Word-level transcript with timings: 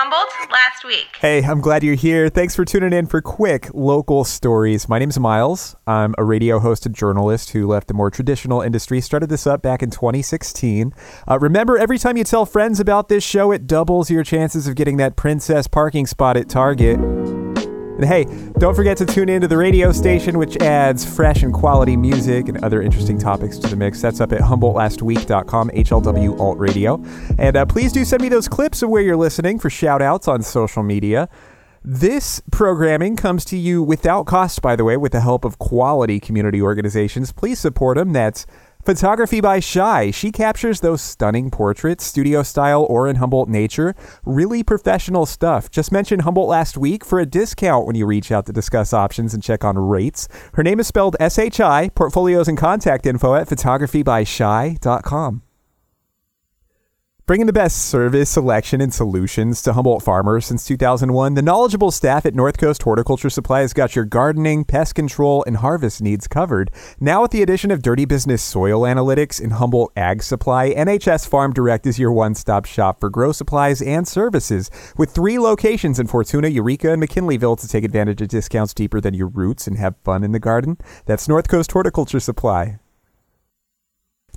Humboldt 0.00 0.28
last 0.52 0.84
week. 0.84 1.16
Hey, 1.20 1.42
I'm 1.42 1.60
glad 1.60 1.82
you're 1.82 1.96
here. 1.96 2.28
Thanks 2.28 2.54
for 2.54 2.64
tuning 2.64 2.92
in 2.92 3.06
for 3.06 3.20
quick 3.20 3.68
local 3.74 4.22
stories. 4.22 4.88
My 4.88 5.00
name's 5.00 5.18
Miles. 5.18 5.74
I'm 5.88 6.14
a 6.16 6.22
radio 6.22 6.60
host 6.60 6.86
and 6.86 6.94
journalist 6.94 7.50
who 7.50 7.66
left 7.66 7.88
the 7.88 7.94
more 7.94 8.08
traditional 8.08 8.62
industry. 8.62 9.00
Started 9.00 9.28
this 9.28 9.44
up 9.44 9.60
back 9.60 9.82
in 9.82 9.90
2016. 9.90 10.94
Uh, 11.28 11.40
remember, 11.40 11.76
every 11.76 11.98
time 11.98 12.16
you 12.16 12.22
tell 12.22 12.46
friends 12.46 12.78
about 12.78 13.08
this 13.08 13.24
show, 13.24 13.50
it 13.50 13.66
doubles 13.66 14.08
your 14.08 14.22
chances 14.22 14.68
of 14.68 14.76
getting 14.76 14.98
that 14.98 15.16
princess 15.16 15.66
parking 15.66 16.06
spot 16.06 16.36
at 16.36 16.48
Target. 16.48 17.00
And 17.98 18.06
hey, 18.06 18.26
don't 18.58 18.76
forget 18.76 18.96
to 18.98 19.06
tune 19.06 19.28
into 19.28 19.48
the 19.48 19.56
radio 19.56 19.90
station, 19.90 20.38
which 20.38 20.56
adds 20.58 21.04
fresh 21.04 21.42
and 21.42 21.52
quality 21.52 21.96
music 21.96 22.48
and 22.48 22.62
other 22.62 22.80
interesting 22.80 23.18
topics 23.18 23.58
to 23.58 23.66
the 23.66 23.74
mix. 23.74 24.00
That's 24.00 24.20
up 24.20 24.32
at 24.32 24.40
HumboldtLastWeek.com, 24.40 25.70
HLW 25.70 26.38
Alt 26.38 26.58
Radio. 26.58 27.02
And 27.40 27.56
uh, 27.56 27.66
please 27.66 27.92
do 27.92 28.04
send 28.04 28.22
me 28.22 28.28
those 28.28 28.46
clips 28.46 28.82
of 28.82 28.90
where 28.90 29.02
you're 29.02 29.16
listening 29.16 29.58
for 29.58 29.68
shout 29.68 30.00
outs 30.00 30.28
on 30.28 30.42
social 30.42 30.84
media. 30.84 31.28
This 31.82 32.40
programming 32.52 33.16
comes 33.16 33.44
to 33.46 33.56
you 33.56 33.82
without 33.82 34.26
cost, 34.26 34.62
by 34.62 34.76
the 34.76 34.84
way, 34.84 34.96
with 34.96 35.10
the 35.10 35.20
help 35.20 35.44
of 35.44 35.58
quality 35.58 36.20
community 36.20 36.62
organizations. 36.62 37.32
Please 37.32 37.58
support 37.58 37.96
them. 37.96 38.12
That's 38.12 38.46
Photography 38.84 39.40
by 39.40 39.60
Shy. 39.60 40.10
She 40.10 40.32
captures 40.32 40.80
those 40.80 41.02
stunning 41.02 41.50
portraits, 41.50 42.04
studio 42.04 42.42
style 42.42 42.86
or 42.88 43.06
in 43.06 43.16
Humboldt 43.16 43.48
nature. 43.48 43.94
Really 44.24 44.62
professional 44.62 45.26
stuff. 45.26 45.70
Just 45.70 45.92
mention 45.92 46.20
Humboldt 46.20 46.48
last 46.48 46.78
week 46.78 47.04
for 47.04 47.20
a 47.20 47.26
discount 47.26 47.86
when 47.86 47.96
you 47.96 48.06
reach 48.06 48.32
out 48.32 48.46
to 48.46 48.52
discuss 48.52 48.94
options 48.94 49.34
and 49.34 49.42
check 49.42 49.64
on 49.64 49.76
rates. 49.78 50.26
Her 50.54 50.62
name 50.62 50.80
is 50.80 50.86
spelled 50.86 51.16
S 51.20 51.38
H 51.38 51.60
I. 51.60 51.90
Portfolios 51.90 52.48
and 52.48 52.56
contact 52.56 53.04
info 53.04 53.34
at 53.34 53.48
photographybyshy.com. 53.48 55.42
Bringing 57.28 57.46
the 57.46 57.52
best 57.52 57.90
service, 57.90 58.30
selection, 58.30 58.80
and 58.80 58.94
solutions 58.94 59.60
to 59.60 59.74
Humboldt 59.74 60.02
farmers 60.02 60.46
since 60.46 60.64
2001, 60.64 61.34
the 61.34 61.42
knowledgeable 61.42 61.90
staff 61.90 62.24
at 62.24 62.34
North 62.34 62.56
Coast 62.56 62.82
Horticulture 62.82 63.28
Supply 63.28 63.60
has 63.60 63.74
got 63.74 63.94
your 63.94 64.06
gardening, 64.06 64.64
pest 64.64 64.94
control, 64.94 65.44
and 65.46 65.58
harvest 65.58 66.00
needs 66.00 66.26
covered. 66.26 66.70
Now, 66.98 67.20
with 67.20 67.32
the 67.32 67.42
addition 67.42 67.70
of 67.70 67.82
Dirty 67.82 68.06
Business 68.06 68.42
Soil 68.42 68.80
Analytics 68.80 69.42
and 69.42 69.52
Humboldt 69.52 69.92
Ag 69.94 70.22
Supply, 70.22 70.70
NHS 70.70 71.28
Farm 71.28 71.52
Direct 71.52 71.86
is 71.86 71.98
your 71.98 72.12
one 72.12 72.34
stop 72.34 72.64
shop 72.64 72.98
for 72.98 73.10
grow 73.10 73.32
supplies 73.32 73.82
and 73.82 74.08
services. 74.08 74.70
With 74.96 75.10
three 75.10 75.38
locations 75.38 76.00
in 76.00 76.06
Fortuna, 76.06 76.48
Eureka, 76.48 76.94
and 76.94 77.02
McKinleyville 77.02 77.60
to 77.60 77.68
take 77.68 77.84
advantage 77.84 78.22
of 78.22 78.28
discounts 78.28 78.72
deeper 78.72 79.02
than 79.02 79.12
your 79.12 79.28
roots 79.28 79.66
and 79.66 79.76
have 79.76 79.96
fun 80.02 80.24
in 80.24 80.32
the 80.32 80.38
garden, 80.38 80.78
that's 81.04 81.28
North 81.28 81.48
Coast 81.48 81.72
Horticulture 81.72 82.20
Supply. 82.20 82.78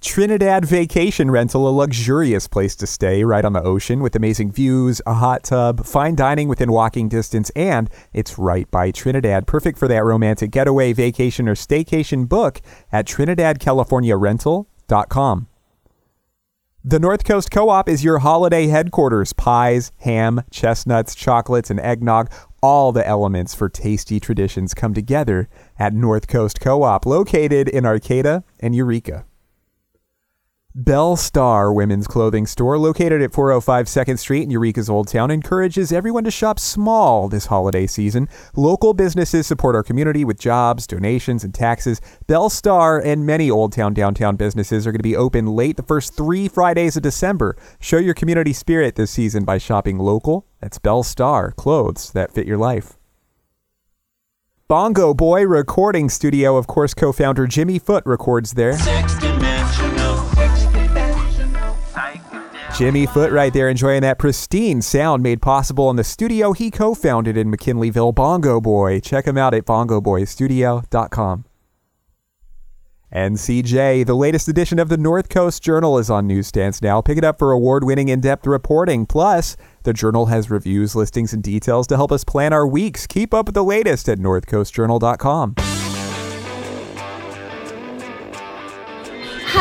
Trinidad 0.02 0.66
Vacation 0.66 1.30
Rental, 1.30 1.68
a 1.68 1.70
luxurious 1.70 2.48
place 2.48 2.76
to 2.78 2.88
stay 2.88 3.24
right 3.24 3.46
on 3.46 3.54
the 3.54 3.62
ocean 3.62 4.02
with 4.02 4.16
amazing 4.16 4.52
views, 4.52 5.00
a 5.06 5.14
hot 5.14 5.44
tub, 5.44 5.86
fine 5.86 6.16
dining 6.16 6.48
within 6.48 6.72
walking 6.72 7.08
distance, 7.08 7.52
and 7.52 7.88
it's 8.12 8.40
right 8.40 8.70
by 8.72 8.90
Trinidad. 8.90 9.46
Perfect 9.46 9.78
for 9.78 9.88
that 9.88 10.04
romantic 10.04 10.50
getaway, 10.50 10.92
vacation, 10.92 11.48
or 11.48 11.54
staycation 11.54 12.28
book 12.28 12.62
at 12.92 13.06
TrinidadCaliforniaRental.com. 13.06 15.48
The 16.84 17.00
North 17.00 17.24
Coast 17.24 17.52
Co 17.52 17.70
op 17.70 17.88
is 17.88 18.04
your 18.04 18.18
holiday 18.20 18.66
headquarters. 18.66 19.34
Pies, 19.34 19.92
ham, 20.00 20.42
chestnuts, 20.50 21.14
chocolates, 21.14 21.70
and 21.70 21.80
eggnog. 21.80 22.32
All 22.64 22.92
the 22.92 23.08
elements 23.08 23.54
for 23.54 23.70
tasty 23.70 24.20
traditions 24.20 24.74
come 24.74 24.96
together 24.96 25.48
at 25.78 25.94
North 25.94 26.28
Coast 26.28 26.60
Co 26.60 26.82
op, 26.82 27.06
located 27.06 27.70
in 27.70 27.86
Arcata 27.86 28.44
and 28.60 28.74
Eureka. 28.74 29.28
Belle 30.74 31.18
Star 31.18 31.74
Women's 31.74 32.08
Clothing 32.08 32.46
Store, 32.46 32.78
located 32.78 33.22
at 33.22 33.34
405 33.34 33.88
2nd 33.88 34.18
Street 34.18 34.44
in 34.44 34.52
Eureka's 34.52 34.90
Old 34.90 35.10
Town, 35.10 35.30
encourages 35.30 35.92
everyone 35.92 36.24
to 36.24 36.32
shop 36.32 36.60
small 36.60 37.28
this 37.28 37.48
holiday 37.48 37.86
season. 37.86 38.30
Local 38.56 38.94
businesses 38.94 39.46
support 39.46 39.76
our 39.76 39.84
community 39.84 40.24
with 40.24 40.40
jobs, 40.40 40.88
donations, 40.88 41.44
and 41.44 41.54
taxes. 41.54 42.00
Bell 42.28 42.50
Star 42.50 43.00
and 43.00 43.26
many 43.26 43.52
Old 43.52 43.74
Town 43.74 43.94
downtown 43.94 44.38
businesses 44.38 44.88
are 44.88 44.94
going 44.94 45.00
to 45.00 45.04
be 45.04 45.16
open 45.16 45.46
late 45.46 45.76
the 45.76 45.84
first 45.84 46.16
three 46.16 46.48
Fridays 46.48 46.96
of 46.96 47.04
December. 47.04 47.58
Show 47.82 47.98
your 47.98 48.14
community 48.14 48.54
spirit 48.54 48.96
this 48.96 49.12
season 49.12 49.44
by 49.44 49.58
shopping 49.58 50.00
local. 50.00 50.48
That's 50.62 50.80
Bell 50.80 51.04
Star, 51.04 51.52
clothes 51.52 52.12
that 52.12 52.32
fit 52.32 52.48
your 52.48 52.58
life. 52.58 52.94
Bongo 54.70 55.14
Boy 55.14 55.44
Recording 55.46 56.08
Studio, 56.08 56.56
of 56.56 56.66
course, 56.66 56.94
co 56.94 57.12
founder 57.12 57.46
Jimmy 57.46 57.78
Foot 57.78 58.06
records 58.06 58.54
there. 58.54 58.78
Jimmy 62.82 63.06
Foot 63.06 63.32
right 63.32 63.54
there 63.54 63.70
enjoying 63.70 64.02
that 64.02 64.18
pristine 64.18 64.82
sound 64.82 65.22
made 65.22 65.40
possible 65.40 65.92
in 65.92 65.98
the 65.98 66.04
studio 66.04 66.52
he 66.52 66.72
co 66.72 66.96
founded 66.96 67.38
in 67.38 67.52
McKinleyville, 67.52 68.16
Bongo 68.16 68.60
Boy. 68.60 69.00
Check 69.00 69.28
him 69.28 69.38
out 69.38 69.54
at 69.54 69.66
bongoboystudio.com. 69.66 71.46
NCJ, 73.14 74.04
the 74.04 74.16
latest 74.16 74.48
edition 74.48 74.80
of 74.80 74.90
the 74.90 74.98
North 74.98 75.30
Coast 75.30 75.62
Journal, 75.62 76.00
is 76.00 76.10
on 76.10 76.26
newsstands 76.26 76.82
now. 76.82 77.02
Pick 77.02 77.20
it 77.20 77.24
up 77.24 77.38
for 77.38 77.52
award 77.52 77.84
winning 77.84 78.10
in 78.10 78.20
depth 78.20 78.48
reporting. 78.48 79.06
Plus, 79.06 79.56
the 79.84 79.94
journal 79.94 80.26
has 80.26 80.50
reviews, 80.50 80.96
listings, 80.96 81.34
and 81.34 81.44
details 81.44 81.86
to 81.86 81.98
help 81.98 82.12
us 82.12 82.24
plan 82.24 82.52
our 82.52 82.66
weeks. 82.66 83.06
Keep 83.06 83.32
up 83.32 83.46
with 83.46 83.54
the 83.54 83.64
latest 83.64 84.10
at 84.10 84.18
northcoastjournal.com. 84.18 85.54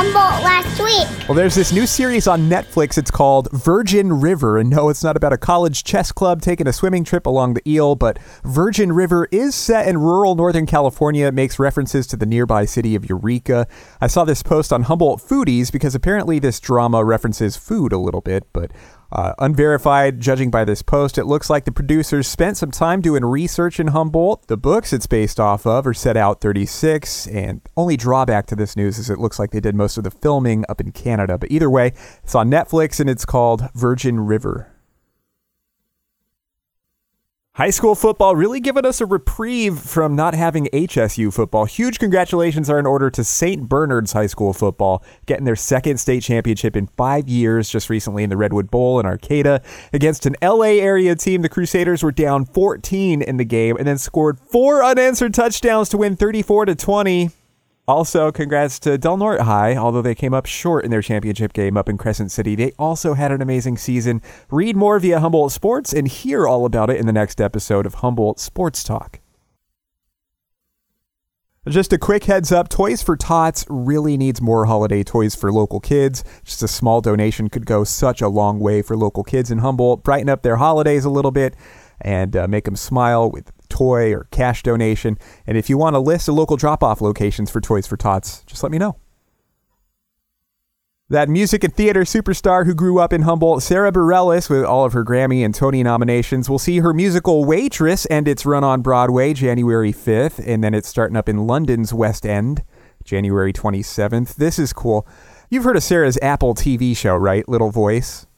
Humboldt 0.02 0.42
last 0.42 0.80
week. 0.80 1.28
Well, 1.28 1.36
there's 1.36 1.54
this 1.54 1.74
new 1.74 1.86
series 1.86 2.26
on 2.26 2.48
Netflix. 2.48 2.96
It's 2.96 3.10
called 3.10 3.50
Virgin 3.52 4.18
River. 4.18 4.56
And 4.56 4.70
no, 4.70 4.88
it's 4.88 5.04
not 5.04 5.14
about 5.14 5.34
a 5.34 5.36
college 5.36 5.84
chess 5.84 6.10
club 6.10 6.40
taking 6.40 6.66
a 6.66 6.72
swimming 6.72 7.04
trip 7.04 7.26
along 7.26 7.52
the 7.52 7.70
Eel, 7.70 7.96
but 7.96 8.18
Virgin 8.42 8.92
River 8.92 9.28
is 9.30 9.54
set 9.54 9.86
in 9.86 9.98
rural 9.98 10.36
Northern 10.36 10.64
California. 10.64 11.26
It 11.26 11.34
makes 11.34 11.58
references 11.58 12.06
to 12.06 12.16
the 12.16 12.24
nearby 12.24 12.64
city 12.64 12.94
of 12.94 13.10
Eureka. 13.10 13.66
I 14.00 14.06
saw 14.06 14.24
this 14.24 14.42
post 14.42 14.72
on 14.72 14.84
Humboldt 14.84 15.20
Foodies 15.20 15.70
because 15.70 15.94
apparently 15.94 16.38
this 16.38 16.60
drama 16.60 17.04
references 17.04 17.58
food 17.58 17.92
a 17.92 17.98
little 17.98 18.22
bit, 18.22 18.46
but 18.54 18.72
uh, 19.12 19.32
unverified, 19.38 20.20
judging 20.20 20.50
by 20.50 20.64
this 20.64 20.82
post, 20.82 21.18
it 21.18 21.24
looks 21.24 21.50
like 21.50 21.64
the 21.64 21.72
producers 21.72 22.28
spent 22.28 22.56
some 22.56 22.70
time 22.70 23.00
doing 23.00 23.24
research 23.24 23.80
in 23.80 23.88
Humboldt. 23.88 24.46
The 24.46 24.56
books 24.56 24.92
it's 24.92 25.06
based 25.06 25.40
off 25.40 25.66
of 25.66 25.86
are 25.86 25.94
set 25.94 26.16
out 26.16 26.40
36, 26.40 27.26
and 27.26 27.60
only 27.76 27.96
drawback 27.96 28.46
to 28.46 28.56
this 28.56 28.76
news 28.76 28.98
is 28.98 29.10
it 29.10 29.18
looks 29.18 29.38
like 29.38 29.50
they 29.50 29.60
did 29.60 29.74
most 29.74 29.98
of 29.98 30.04
the 30.04 30.10
filming 30.10 30.64
up 30.68 30.80
in 30.80 30.92
Canada. 30.92 31.38
But 31.38 31.50
either 31.50 31.70
way, 31.70 31.92
it's 32.22 32.34
on 32.34 32.50
Netflix 32.50 33.00
and 33.00 33.10
it's 33.10 33.24
called 33.24 33.68
Virgin 33.74 34.20
River. 34.20 34.72
High 37.60 37.68
school 37.68 37.94
football 37.94 38.34
really 38.34 38.58
giving 38.58 38.86
us 38.86 39.02
a 39.02 39.04
reprieve 39.04 39.78
from 39.78 40.16
not 40.16 40.32
having 40.32 40.64
HSU 40.72 41.30
football. 41.30 41.66
Huge 41.66 41.98
congratulations 41.98 42.70
are 42.70 42.78
in 42.78 42.86
order 42.86 43.10
to 43.10 43.22
St. 43.22 43.68
Bernard's 43.68 44.14
High 44.14 44.28
School 44.28 44.54
football, 44.54 45.04
getting 45.26 45.44
their 45.44 45.56
second 45.56 45.98
state 45.98 46.22
championship 46.22 46.74
in 46.74 46.86
five 46.86 47.28
years 47.28 47.68
just 47.68 47.90
recently 47.90 48.24
in 48.24 48.30
the 48.30 48.36
Redwood 48.38 48.70
Bowl 48.70 48.98
in 48.98 49.04
Arcata. 49.04 49.60
Against 49.92 50.24
an 50.24 50.36
LA 50.40 50.80
area 50.80 51.14
team, 51.14 51.42
the 51.42 51.50
Crusaders 51.50 52.02
were 52.02 52.12
down 52.12 52.46
14 52.46 53.20
in 53.20 53.36
the 53.36 53.44
game 53.44 53.76
and 53.76 53.86
then 53.86 53.98
scored 53.98 54.40
four 54.40 54.82
unanswered 54.82 55.34
touchdowns 55.34 55.90
to 55.90 55.98
win 55.98 56.16
34 56.16 56.64
to 56.64 56.74
20. 56.74 57.28
Also, 57.90 58.30
congrats 58.30 58.78
to 58.78 58.96
Del 58.96 59.16
Norte 59.16 59.40
High, 59.40 59.74
although 59.76 60.00
they 60.00 60.14
came 60.14 60.32
up 60.32 60.46
short 60.46 60.84
in 60.84 60.92
their 60.92 61.02
championship 61.02 61.52
game 61.52 61.76
up 61.76 61.88
in 61.88 61.98
Crescent 61.98 62.30
City. 62.30 62.54
They 62.54 62.70
also 62.78 63.14
had 63.14 63.32
an 63.32 63.42
amazing 63.42 63.78
season. 63.78 64.22
Read 64.48 64.76
more 64.76 65.00
via 65.00 65.18
Humboldt 65.18 65.50
Sports 65.50 65.92
and 65.92 66.06
hear 66.06 66.46
all 66.46 66.64
about 66.64 66.88
it 66.88 67.00
in 67.00 67.06
the 67.06 67.12
next 67.12 67.40
episode 67.40 67.86
of 67.86 67.94
Humboldt 67.94 68.38
Sports 68.38 68.84
Talk. 68.84 69.18
Just 71.68 71.92
a 71.92 71.98
quick 71.98 72.22
heads 72.22 72.52
up 72.52 72.68
Toys 72.68 73.02
for 73.02 73.16
Tots 73.16 73.66
really 73.68 74.16
needs 74.16 74.40
more 74.40 74.66
holiday 74.66 75.02
toys 75.02 75.34
for 75.34 75.50
local 75.50 75.80
kids. 75.80 76.22
Just 76.44 76.62
a 76.62 76.68
small 76.68 77.00
donation 77.00 77.48
could 77.48 77.66
go 77.66 77.82
such 77.82 78.22
a 78.22 78.28
long 78.28 78.60
way 78.60 78.82
for 78.82 78.96
local 78.96 79.24
kids 79.24 79.50
in 79.50 79.58
Humboldt, 79.58 80.04
brighten 80.04 80.28
up 80.28 80.42
their 80.42 80.56
holidays 80.56 81.04
a 81.04 81.10
little 81.10 81.32
bit, 81.32 81.56
and 82.00 82.36
uh, 82.36 82.46
make 82.46 82.66
them 82.66 82.76
smile 82.76 83.28
with 83.28 83.50
toy 83.70 84.12
or 84.12 84.26
cash 84.30 84.62
donation. 84.62 85.18
And 85.46 85.56
if 85.56 85.70
you 85.70 85.78
want 85.78 85.96
a 85.96 86.00
list 86.00 86.28
of 86.28 86.34
local 86.34 86.56
drop 86.56 86.82
off 86.82 87.00
locations 87.00 87.50
for 87.50 87.60
Toys 87.60 87.86
for 87.86 87.96
Tots, 87.96 88.42
just 88.44 88.62
let 88.62 88.70
me 88.70 88.78
know. 88.78 88.96
That 91.08 91.28
music 91.28 91.64
and 91.64 91.74
theater 91.74 92.02
superstar 92.02 92.66
who 92.66 92.72
grew 92.72 93.00
up 93.00 93.12
in 93.12 93.22
Humboldt, 93.22 93.64
Sara 93.64 93.90
Bareilles, 93.90 94.48
with 94.48 94.64
all 94.64 94.84
of 94.84 94.92
her 94.92 95.04
Grammy 95.04 95.44
and 95.44 95.52
Tony 95.52 95.82
nominations, 95.82 96.48
will 96.48 96.60
see 96.60 96.78
her 96.78 96.94
musical 96.94 97.44
Waitress 97.44 98.06
and 98.06 98.28
its 98.28 98.46
run 98.46 98.62
on 98.62 98.80
Broadway 98.80 99.34
January 99.34 99.92
5th, 99.92 100.40
and 100.46 100.62
then 100.62 100.72
it's 100.72 100.86
starting 100.86 101.16
up 101.16 101.28
in 101.28 101.48
London's 101.48 101.92
West 101.92 102.24
End 102.24 102.62
January 103.02 103.52
27th. 103.52 104.36
This 104.36 104.56
is 104.56 104.72
cool. 104.72 105.04
You've 105.48 105.64
heard 105.64 105.76
of 105.76 105.82
Sara's 105.82 106.16
Apple 106.22 106.54
TV 106.54 106.96
show, 106.96 107.16
right? 107.16 107.48
Little 107.48 107.72
Voice. 107.72 108.28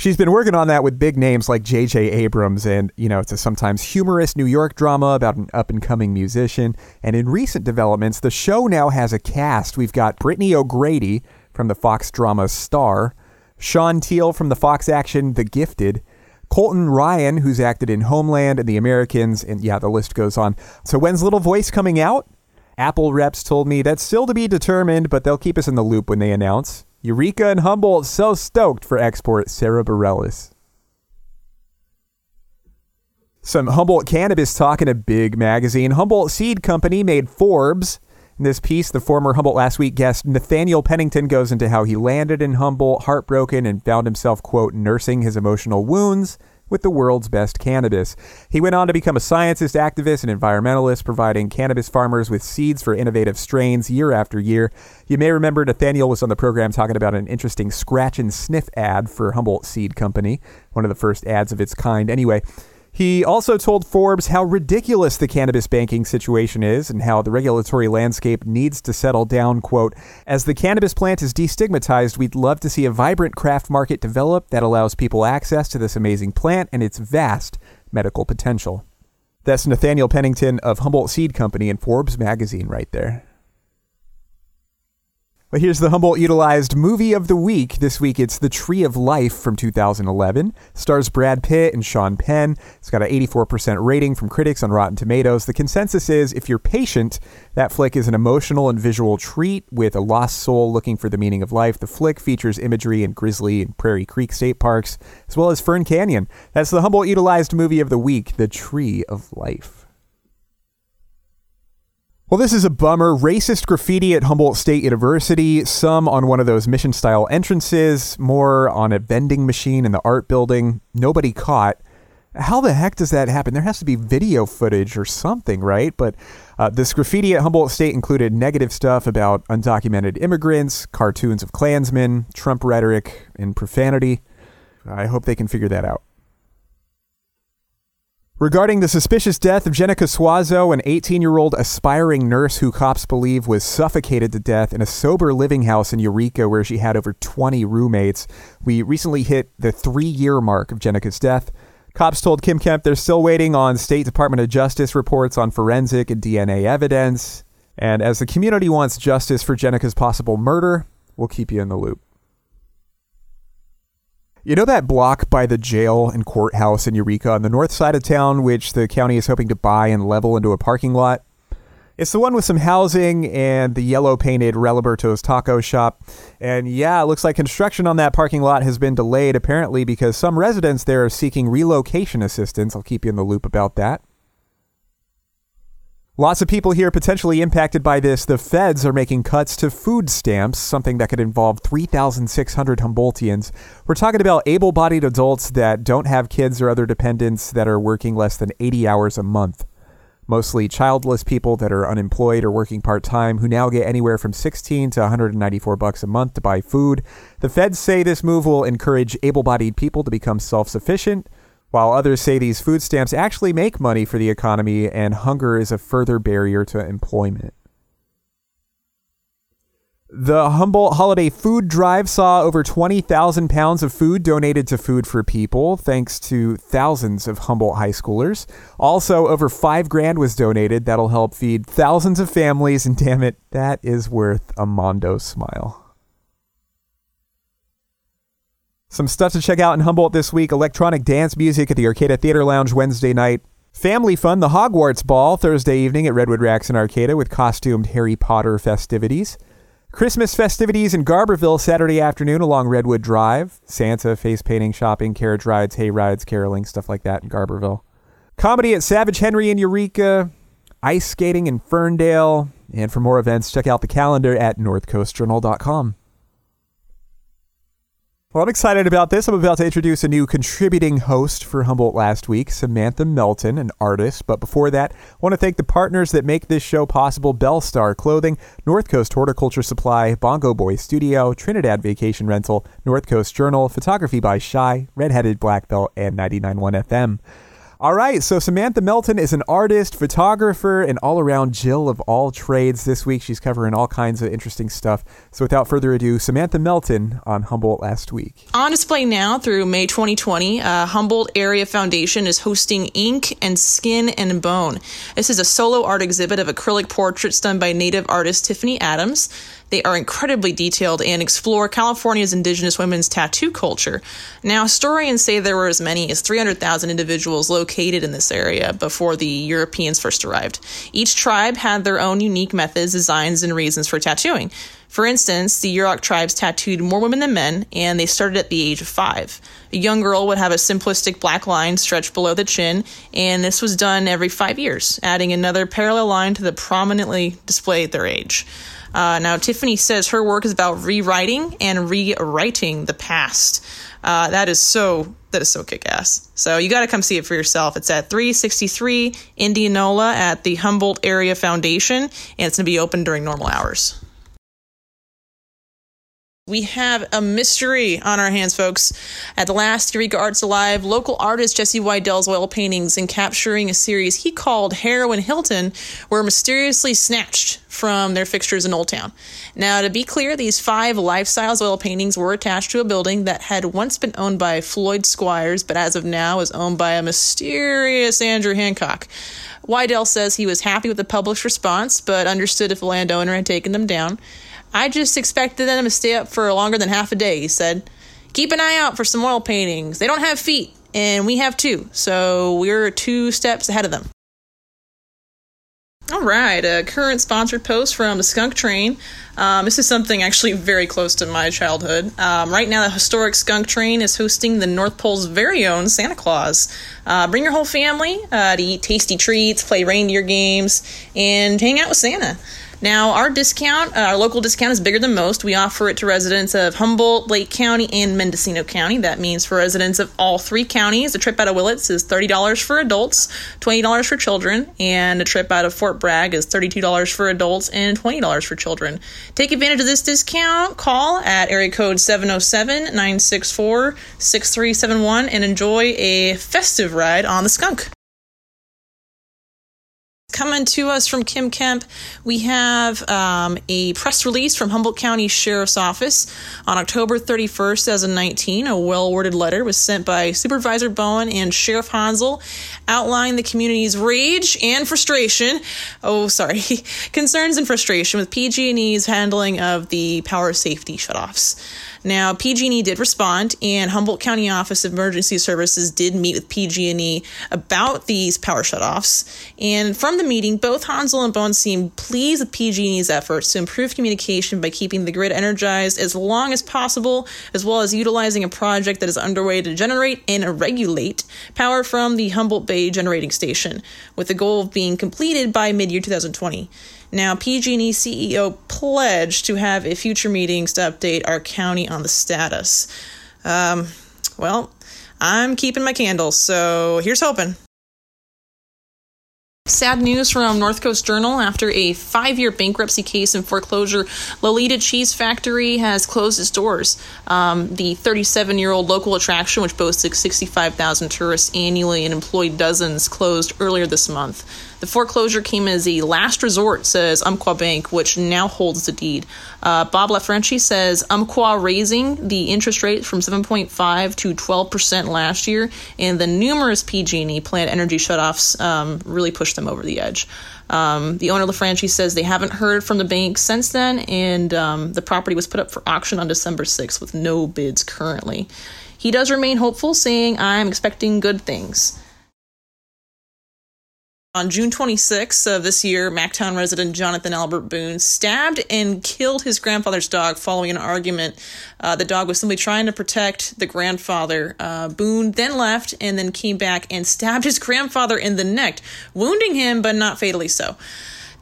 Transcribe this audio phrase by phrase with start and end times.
[0.00, 2.10] She's been working on that with big names like J.J.
[2.10, 5.82] Abrams, and you know, it's a sometimes humorous New York drama about an up and
[5.82, 6.74] coming musician.
[7.02, 9.76] And in recent developments, the show now has a cast.
[9.76, 13.14] We've got Brittany O'Grady from the Fox drama Star,
[13.58, 16.02] Sean Teale from the Fox action The Gifted,
[16.48, 20.56] Colton Ryan, who's acted in Homeland and The Americans, and yeah, the list goes on.
[20.82, 22.26] So when's Little Voice coming out?
[22.78, 25.84] Apple reps told me that's still to be determined, but they'll keep us in the
[25.84, 26.86] loop when they announce.
[27.02, 30.50] Eureka and Humboldt so stoked for export Sara Bareilles.
[33.40, 35.92] Some Humboldt cannabis talk in a big magazine.
[35.92, 38.00] Humboldt Seed Company made Forbes.
[38.38, 41.96] In this piece, the former Humboldt Last Week guest Nathaniel Pennington goes into how he
[41.96, 46.38] landed in Humboldt, heartbroken, and found himself, quote, nursing his emotional wounds
[46.70, 48.16] with the world's best cannabis.
[48.48, 52.82] He went on to become a scientist, activist, and environmentalist, providing cannabis farmers with seeds
[52.82, 54.72] for innovative strains year after year.
[55.06, 58.70] You may remember Nathaniel was on the program talking about an interesting scratch and sniff
[58.76, 60.40] ad for Humboldt Seed Company,
[60.72, 62.08] one of the first ads of its kind.
[62.08, 62.42] Anyway,
[63.00, 67.88] he also told Forbes how ridiculous the cannabis banking situation is and how the regulatory
[67.88, 69.62] landscape needs to settle down.
[69.62, 69.94] Quote,
[70.26, 74.50] as the cannabis plant is destigmatized, we'd love to see a vibrant craft market develop
[74.50, 77.56] that allows people access to this amazing plant and its vast
[77.90, 78.84] medical potential.
[79.44, 83.24] That's Nathaniel Pennington of Humboldt Seed Company in Forbes magazine right there.
[85.52, 87.78] Well, here's the Humboldt utilized movie of the week.
[87.78, 90.54] This week it's The Tree of Life from 2011.
[90.74, 92.54] Stars Brad Pitt and Sean Penn.
[92.76, 95.46] It's got an 84% rating from critics on Rotten Tomatoes.
[95.46, 97.18] The consensus is if you're patient,
[97.54, 101.18] that flick is an emotional and visual treat with a lost soul looking for the
[101.18, 101.80] meaning of life.
[101.80, 104.98] The flick features imagery in Grizzly and Prairie Creek state parks,
[105.28, 106.28] as well as Fern Canyon.
[106.52, 109.79] That's the Humboldt utilized movie of the week, The Tree of Life.
[112.30, 113.16] Well, this is a bummer.
[113.16, 118.68] Racist graffiti at Humboldt State University, some on one of those mission style entrances, more
[118.68, 120.80] on a vending machine in the art building.
[120.94, 121.78] Nobody caught.
[122.36, 123.52] How the heck does that happen?
[123.52, 125.92] There has to be video footage or something, right?
[125.96, 126.14] But
[126.56, 132.26] uh, this graffiti at Humboldt State included negative stuff about undocumented immigrants, cartoons of Klansmen,
[132.32, 134.20] Trump rhetoric, and profanity.
[134.86, 136.02] I hope they can figure that out.
[138.40, 143.04] Regarding the suspicious death of Jenica Suazo, an 18 year old aspiring nurse who cops
[143.04, 146.96] believe was suffocated to death in a sober living house in Eureka where she had
[146.96, 148.26] over 20 roommates,
[148.64, 151.52] we recently hit the three year mark of Jenica's death.
[151.92, 156.08] Cops told Kym Kemp they're still waiting on State Department of Justice reports on forensic
[156.08, 157.44] and DNA evidence.
[157.76, 161.76] And as the community wants justice for Jenica's possible murder, we'll keep you in the
[161.76, 162.00] loop.
[164.42, 167.94] You know that block by the jail and courthouse in Eureka on the north side
[167.94, 171.22] of town, which the county is hoping to buy and level into a parking lot?
[171.98, 176.02] It's the one with some housing and the yellow painted Reliberto's taco shop.
[176.40, 180.16] And yeah, it looks like construction on that parking lot has been delayed, apparently, because
[180.16, 182.74] some residents there are seeking relocation assistance.
[182.74, 184.00] I'll keep you in the loop about that.
[186.20, 188.26] Lots of people here potentially impacted by this.
[188.26, 193.50] The feds are making cuts to food stamps, something that could involve 3,600 Humboldtians.
[193.86, 197.80] We're talking about able bodied adults that don't have kids or other dependents that are
[197.80, 199.64] working less than 80 hours a month.
[200.26, 204.34] Mostly childless people that are unemployed or working part time who now get anywhere from
[204.34, 207.02] 16 to 194 bucks a month to buy food.
[207.40, 211.30] The feds say this move will encourage able bodied people to become self sufficient
[211.70, 215.72] while others say these food stamps actually make money for the economy and hunger is
[215.72, 217.54] a further barrier to employment.
[220.12, 225.22] The Humboldt Holiday Food Drive saw over 20,000 pounds of food donated to Food for
[225.22, 228.44] People, thanks to thousands of Humboldt high schoolers.
[228.76, 230.84] Also, over five grand was donated.
[230.84, 235.89] That'll help feed thousands of families, and damn it, that is worth a Mondo smile.
[238.92, 242.16] Some stuff to check out in Humboldt this week electronic dance music at the Arcata
[242.16, 243.40] Theater Lounge Wednesday night.
[243.72, 248.16] Family fun, the Hogwarts Ball Thursday evening at Redwood Raks in Arcata with costumed Harry
[248.16, 249.38] Potter festivities.
[249.92, 253.60] Christmas festivities in Garberville Saturday afternoon along Redwood Drive.
[253.64, 257.82] Santa, face painting, shopping, carriage rides, hay rides, caroling, stuff like that in Garberville.
[258.36, 260.32] Comedy at Savage Henry in Eureka.
[260.82, 262.50] Ice skating in Ferndale.
[262.74, 265.94] And for more events, check out the calendar at northcoastjournal.com.
[268.32, 269.26] Well, I'm excited about this.
[269.26, 273.72] I'm about to introduce a new contributing host for Humboldt last week, Samantha Melton, an
[273.80, 274.24] artist.
[274.24, 277.96] But before that, I want to thank the partners that make this show possible Bellstar
[277.96, 284.20] Clothing, North Coast Horticulture Supply, Bongo Boy Studio, Trinidad Vacation Rental, North Coast Journal, Photography
[284.20, 287.18] by Shy, Redheaded Black Belt, and 99.1 FM.
[287.82, 292.30] All right, so Samantha Melton is an artist, photographer, and all around Jill of all
[292.30, 292.84] trades.
[292.84, 295.02] This week, she's covering all kinds of interesting stuff.
[295.30, 298.46] So, without further ado, Samantha Melton on Humboldt last week.
[298.52, 304.10] On display now through May 2020, uh, Humboldt Area Foundation is hosting Ink and Skin
[304.10, 304.80] and Bone.
[305.16, 309.30] This is a solo art exhibit of acrylic portraits done by native artist Tiffany Adams.
[309.70, 314.02] They are incredibly detailed and explore California's indigenous women's tattoo culture.
[314.42, 319.16] Now, historians say there were as many as 300,000 individuals located in this area before
[319.16, 320.60] the Europeans first arrived.
[320.92, 324.50] Each tribe had their own unique methods, designs, and reasons for tattooing.
[324.88, 328.60] For instance, the Yurok tribes tattooed more women than men, and they started at the
[328.60, 329.40] age of five.
[329.72, 332.82] A young girl would have a simplistic black line stretched below the chin,
[333.14, 337.92] and this was done every five years, adding another parallel line to the prominently displayed
[337.92, 338.44] their age.
[338.92, 343.64] Uh, now, Tiffany says her work is about rewriting and rewriting the past.
[344.02, 346.28] Uh, that is so that is so kick ass.
[346.34, 347.76] So you got to come see it for yourself.
[347.76, 353.04] It's at 363 Indianola at the Humboldt Area Foundation, and it's going to be open
[353.04, 353.99] during normal hours.
[356.50, 358.92] We have a mystery on our hands, folks.
[359.36, 363.74] At the last Eureka Arts Alive, local artist Jesse Wydell's oil paintings in capturing a
[363.74, 365.72] series he called Heroin Hilton
[366.10, 369.12] were mysteriously snatched from their fixtures in Old Town.
[369.54, 373.42] Now, to be clear, these five lifestyles oil paintings were attached to a building that
[373.42, 377.02] had once been owned by Floyd Squires, but as of now is owned by a
[377.02, 379.06] mysterious Andrew Hancock.
[379.68, 383.46] Wydell says he was happy with the public's response, but understood if the landowner had
[383.46, 384.18] taken them down.
[384.72, 387.88] I just expected them to stay up for longer than half a day, he said.
[388.32, 389.98] Keep an eye out for some oil paintings.
[389.98, 394.08] They don't have feet, and we have two, so we're two steps ahead of them.
[396.12, 398.96] All right, a current sponsored post from the Skunk Train.
[399.36, 402.12] Um, this is something actually very close to my childhood.
[402.18, 406.16] Um, right now, the historic Skunk Train is hosting the North Pole's very own Santa
[406.16, 406.76] Claus.
[407.06, 410.82] Uh, bring your whole family uh, to eat tasty treats, play reindeer games,
[411.14, 412.36] and hang out with Santa.
[412.82, 415.44] Now, our discount, uh, our local discount is bigger than most.
[415.44, 418.96] We offer it to residents of Humboldt, Lake County, and Mendocino County.
[418.96, 422.62] That means for residents of all three counties, a trip out of Willits is $30
[422.62, 423.28] for adults,
[423.60, 428.00] $20 for children, and a trip out of Fort Bragg is $32 for adults and
[428.00, 428.98] $20 for children.
[429.34, 430.78] Take advantage of this discount.
[430.78, 437.90] Call at area code 707 964 6371 and enjoy a festive ride on the skunk.
[440.32, 441.84] Coming to us from Kym Kemp,
[442.24, 446.32] we have um, a press release from Humboldt County Sheriff's Office
[446.66, 448.66] on October 31st, 2019.
[448.66, 452.42] A well worded letter was sent by Supervisor Bohn and Sheriff Honsal
[452.86, 455.60] outlining the community's rage and frustration.
[456.02, 456.60] Oh, sorry,
[457.12, 461.60] concerns and frustration with PG&E's handling of the power safety shutoffs.
[462.02, 467.22] Now, PG&E did respond, and Humboldt County Office of Emergency Services did meet with PG&E
[467.50, 469.28] about these power shutoffs.
[469.58, 473.94] And from the meeting, both Honsal and Bohn seemed pleased with PG&E's efforts to improve
[473.94, 478.48] communication by keeping the grid energized as long as possible, as well as utilizing a
[478.48, 483.82] project that is underway to generate and regulate power from the Humboldt Bay generating station,
[484.16, 486.70] with the goal of being completed by mid-year 2020.
[487.12, 492.08] Now, PG&E CEO pledged to have a future meetings to update our county on the
[492.08, 492.86] status.
[493.44, 493.88] Um,
[494.38, 494.70] well,
[495.20, 497.56] I'm keeping my candles, so here's hoping.
[499.66, 501.38] Sad news from North Coast Journal.
[501.38, 504.04] After a five year bankruptcy case and foreclosure,
[504.42, 507.00] Loleta Cheese Factory has closed its doors.
[507.28, 513.06] Um, the 37 year old local attraction, which boasts 65,000 tourists annually and employed dozens,
[513.08, 514.44] closed earlier this month.
[514.80, 519.26] The foreclosure came as a last resort, says Umpqua Bank, which now holds the deed.
[519.62, 525.46] Uh, Bob Laffranchi says Umpqua raising the interest rate from 7.5 to 12 percent last
[525.46, 530.26] year, and the numerous PG&E plant energy shutoffs um, really pushed them over the edge.
[530.70, 534.92] Um, the owner Laffranchi says they haven't heard from the bank since then, and um,
[534.94, 538.48] the property was put up for auction on December 6th with no bids currently.
[538.96, 541.98] He does remain hopeful, saying, I'm expecting good things.
[544.32, 549.58] On June 26 of this year, Mactown resident Jonathan Albert Boone stabbed and killed his
[549.58, 551.34] grandfather's dog following an argument.
[551.80, 554.54] Uh, the dog was simply trying to protect the grandfather.
[554.60, 558.78] Uh, Boone then left and then came back and stabbed his grandfather in the neck,
[559.14, 560.76] wounding him, but not fatally so.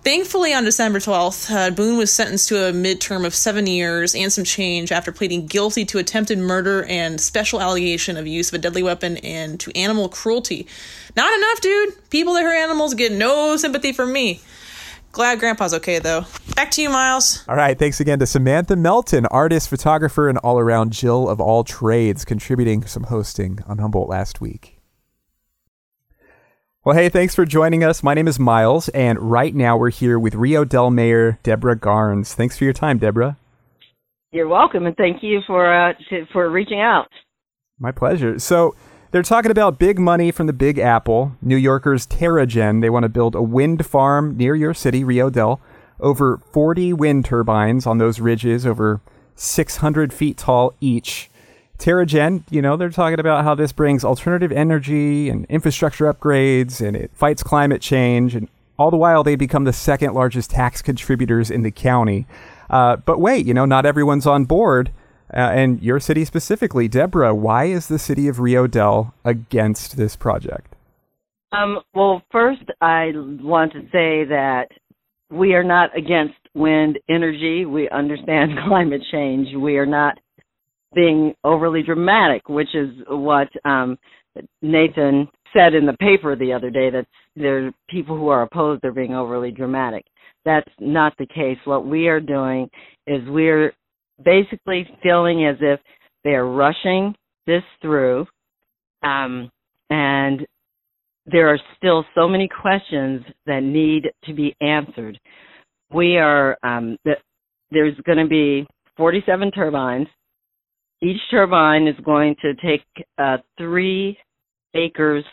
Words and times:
Thankfully, 0.08 0.54
on 0.54 0.64
December 0.64 1.00
12th, 1.00 1.54
uh, 1.54 1.70
Boone 1.70 1.98
was 1.98 2.10
sentenced 2.10 2.48
to 2.48 2.56
a 2.66 2.72
midterm 2.72 3.26
of 3.26 3.34
seven 3.34 3.66
years 3.66 4.14
and 4.14 4.32
some 4.32 4.42
change 4.42 4.90
after 4.90 5.12
pleading 5.12 5.46
guilty 5.46 5.84
to 5.84 5.98
attempted 5.98 6.38
murder 6.38 6.82
and 6.84 7.20
special 7.20 7.60
allegation 7.60 8.16
of 8.16 8.26
use 8.26 8.48
of 8.48 8.54
a 8.54 8.58
deadly 8.58 8.82
weapon 8.82 9.18
and 9.18 9.60
to 9.60 9.70
animal 9.76 10.08
cruelty. 10.08 10.66
Not 11.14 11.30
enough, 11.36 11.60
dude. 11.60 12.08
People 12.08 12.32
that 12.32 12.42
hurt 12.42 12.56
animals 12.56 12.94
get 12.94 13.12
no 13.12 13.58
sympathy 13.58 13.92
from 13.92 14.10
me. 14.10 14.40
Glad 15.12 15.40
Grandpa's 15.40 15.74
okay, 15.74 15.98
though. 15.98 16.24
Back 16.56 16.70
to 16.70 16.80
you, 16.80 16.88
Miles. 16.88 17.44
All 17.46 17.56
right. 17.56 17.78
Thanks 17.78 18.00
again 18.00 18.18
to 18.20 18.26
Samantha 18.26 18.76
Melton, 18.76 19.26
artist, 19.26 19.68
photographer, 19.68 20.30
and 20.30 20.38
all 20.38 20.58
around 20.58 20.94
Jill 20.94 21.28
of 21.28 21.38
all 21.38 21.64
trades, 21.64 22.24
contributing 22.24 22.86
some 22.86 23.02
hosting 23.02 23.58
on 23.66 23.76
Humboldt 23.76 24.08
last 24.08 24.40
week. 24.40 24.77
Well, 26.88 26.96
hey, 26.96 27.10
thanks 27.10 27.34
for 27.34 27.44
joining 27.44 27.84
us. 27.84 28.02
My 28.02 28.14
name 28.14 28.26
is 28.26 28.40
Miles, 28.40 28.88
and 28.88 29.18
right 29.18 29.54
now 29.54 29.76
we're 29.76 29.90
here 29.90 30.18
with 30.18 30.34
Rio 30.34 30.64
Dell 30.64 30.88
Mayor 30.88 31.38
Deborah 31.42 31.76
Garnes. 31.76 32.32
Thanks 32.32 32.56
for 32.56 32.64
your 32.64 32.72
time, 32.72 32.96
Deborah. 32.96 33.36
You're 34.32 34.48
welcome, 34.48 34.86
and 34.86 34.96
thank 34.96 35.22
you 35.22 35.40
for 35.46 35.70
uh, 35.70 35.92
to, 36.08 36.24
for 36.32 36.48
reaching 36.48 36.80
out. 36.80 37.08
My 37.78 37.92
pleasure. 37.92 38.38
So 38.38 38.74
they're 39.10 39.20
talking 39.20 39.50
about 39.50 39.78
big 39.78 39.98
money 39.98 40.30
from 40.30 40.46
the 40.46 40.54
Big 40.54 40.78
Apple. 40.78 41.36
New 41.42 41.58
Yorkers 41.58 42.06
Terra-Gen. 42.06 42.80
They 42.80 42.88
want 42.88 43.02
to 43.02 43.10
build 43.10 43.34
a 43.34 43.42
wind 43.42 43.84
farm 43.84 44.34
near 44.38 44.54
your 44.54 44.72
city, 44.72 45.04
Rio 45.04 45.28
Dell. 45.28 45.60
Over 46.00 46.38
40 46.38 46.94
wind 46.94 47.26
turbines 47.26 47.86
on 47.86 47.98
those 47.98 48.18
ridges, 48.18 48.64
over 48.64 49.02
600 49.34 50.10
feet 50.10 50.38
tall 50.38 50.72
each. 50.80 51.28
Terra-Gen, 51.78 52.44
you 52.50 52.60
know, 52.60 52.76
they're 52.76 52.90
talking 52.90 53.20
about 53.20 53.44
how 53.44 53.54
this 53.54 53.72
brings 53.72 54.04
alternative 54.04 54.50
energy 54.50 55.28
and 55.30 55.46
infrastructure 55.46 56.12
upgrades 56.12 56.84
and 56.84 56.96
it 56.96 57.10
fights 57.14 57.42
climate 57.42 57.80
change. 57.80 58.34
And 58.34 58.48
all 58.78 58.90
the 58.90 58.96
while, 58.96 59.22
they 59.22 59.36
become 59.36 59.64
the 59.64 59.72
second 59.72 60.12
largest 60.12 60.50
tax 60.50 60.82
contributors 60.82 61.50
in 61.50 61.62
the 61.62 61.70
county. 61.70 62.26
Uh, 62.68 62.96
but 62.96 63.20
wait, 63.20 63.46
you 63.46 63.54
know, 63.54 63.64
not 63.64 63.86
everyone's 63.86 64.26
on 64.26 64.44
board. 64.44 64.90
Uh, 65.32 65.36
and 65.36 65.82
your 65.82 66.00
city 66.00 66.24
specifically, 66.24 66.88
Deborah, 66.88 67.34
why 67.34 67.64
is 67.64 67.86
the 67.86 67.98
city 67.98 68.28
of 68.28 68.40
Rio 68.40 68.66
Dell 68.66 69.14
against 69.24 69.96
this 69.96 70.16
project? 70.16 70.74
Um, 71.52 71.80
well, 71.94 72.22
first, 72.32 72.62
I 72.80 73.12
want 73.14 73.72
to 73.72 73.82
say 73.92 74.24
that 74.24 74.68
we 75.30 75.54
are 75.54 75.64
not 75.64 75.96
against 75.96 76.34
wind 76.54 76.98
energy. 77.08 77.66
We 77.66 77.88
understand 77.90 78.52
climate 78.68 79.02
change. 79.10 79.54
We 79.54 79.76
are 79.76 79.86
not 79.86 80.18
being 80.94 81.34
overly 81.44 81.82
dramatic, 81.82 82.48
which 82.48 82.74
is 82.74 82.90
what 83.08 83.48
um, 83.64 83.98
Nathan 84.62 85.28
said 85.52 85.74
in 85.74 85.86
the 85.86 85.96
paper 85.98 86.36
the 86.36 86.52
other 86.52 86.70
day 86.70 86.90
that 86.90 87.06
there 87.36 87.66
are 87.66 87.70
people 87.88 88.16
who 88.16 88.28
are 88.28 88.42
opposed 88.42 88.84
are 88.84 88.92
being 88.92 89.14
overly 89.14 89.50
dramatic. 89.50 90.04
That's 90.44 90.70
not 90.80 91.14
the 91.18 91.26
case. 91.26 91.58
What 91.64 91.86
we 91.86 92.08
are 92.08 92.20
doing 92.20 92.68
is 93.06 93.22
we're 93.26 93.72
basically 94.24 94.86
feeling 95.02 95.46
as 95.46 95.56
if 95.60 95.80
they're 96.24 96.46
rushing 96.46 97.14
this 97.46 97.62
through, 97.80 98.26
um, 99.02 99.50
and 99.90 100.46
there 101.26 101.48
are 101.48 101.58
still 101.76 102.04
so 102.14 102.28
many 102.28 102.48
questions 102.48 103.22
that 103.46 103.62
need 103.62 104.04
to 104.24 104.34
be 104.34 104.54
answered. 104.60 105.18
We 105.92 106.18
are 106.18 106.56
um, 106.62 106.98
there's 107.70 107.96
going 108.06 108.18
to 108.18 108.26
be 108.26 108.66
47 108.96 109.50
turbines 109.52 110.08
each 111.00 111.20
turbine 111.30 111.86
is 111.86 111.96
going 112.04 112.34
to 112.42 112.54
take 112.54 112.82
uh, 113.18 113.38
three 113.56 114.16
acres 114.74 115.24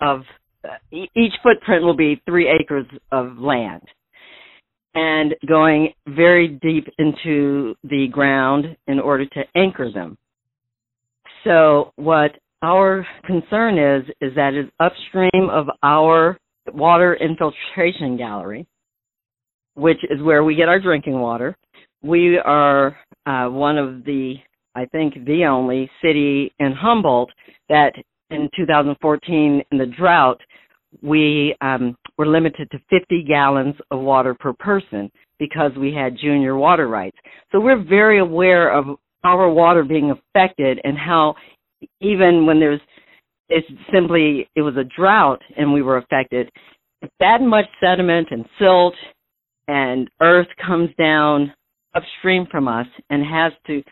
of 0.00 0.22
uh, 0.64 0.76
each 0.90 1.32
footprint 1.42 1.84
will 1.84 1.96
be 1.96 2.20
three 2.26 2.48
acres 2.48 2.86
of 3.10 3.38
land 3.38 3.82
and 4.94 5.34
going 5.48 5.92
very 6.06 6.48
deep 6.48 6.86
into 6.98 7.74
the 7.84 8.08
ground 8.12 8.76
in 8.86 9.00
order 9.00 9.24
to 9.26 9.42
anchor 9.56 9.90
them. 9.92 10.18
So 11.44 11.92
what 11.96 12.32
our 12.62 13.06
concern 13.24 13.78
is 13.78 14.04
is 14.20 14.34
that 14.36 14.54
is 14.54 14.70
upstream 14.78 15.48
of 15.50 15.66
our 15.82 16.38
water 16.72 17.14
infiltration 17.14 18.16
gallery, 18.16 18.66
which 19.74 19.98
is 20.10 20.22
where 20.22 20.44
we 20.44 20.54
get 20.54 20.68
our 20.68 20.78
drinking 20.78 21.18
water. 21.18 21.56
We 22.02 22.38
are 22.38 22.96
uh, 23.26 23.48
one 23.48 23.78
of 23.78 24.04
the 24.04 24.34
I 24.74 24.86
think, 24.86 25.14
the 25.26 25.44
only 25.44 25.90
city 26.02 26.52
in 26.58 26.72
Humboldt 26.72 27.30
that 27.68 27.92
in 28.30 28.48
2014 28.56 29.62
in 29.70 29.78
the 29.78 29.86
drought, 29.86 30.40
we 31.02 31.54
um, 31.60 31.96
were 32.18 32.26
limited 32.26 32.70
to 32.70 32.78
50 32.90 33.24
gallons 33.24 33.74
of 33.90 34.00
water 34.00 34.34
per 34.34 34.52
person 34.52 35.10
because 35.38 35.72
we 35.78 35.92
had 35.92 36.16
junior 36.18 36.56
water 36.56 36.88
rights. 36.88 37.16
So 37.50 37.60
we're 37.60 37.82
very 37.82 38.20
aware 38.20 38.70
of 38.70 38.96
our 39.24 39.50
water 39.50 39.84
being 39.84 40.10
affected 40.10 40.80
and 40.84 40.96
how 40.98 41.34
even 42.00 42.46
when 42.46 42.60
there's 42.60 42.80
it's 43.48 43.66
simply 43.92 44.48
it 44.56 44.62
was 44.62 44.76
a 44.76 44.84
drought 44.96 45.40
and 45.56 45.72
we 45.72 45.82
were 45.82 45.98
affected 45.98 46.50
if 47.02 47.10
that 47.20 47.40
much 47.40 47.66
sediment 47.80 48.28
and 48.30 48.44
silt 48.58 48.94
and 49.68 50.08
earth 50.20 50.46
comes 50.64 50.90
down 50.98 51.52
upstream 51.94 52.46
from 52.50 52.68
us 52.68 52.86
and 53.10 53.24
has 53.24 53.52
to 53.66 53.82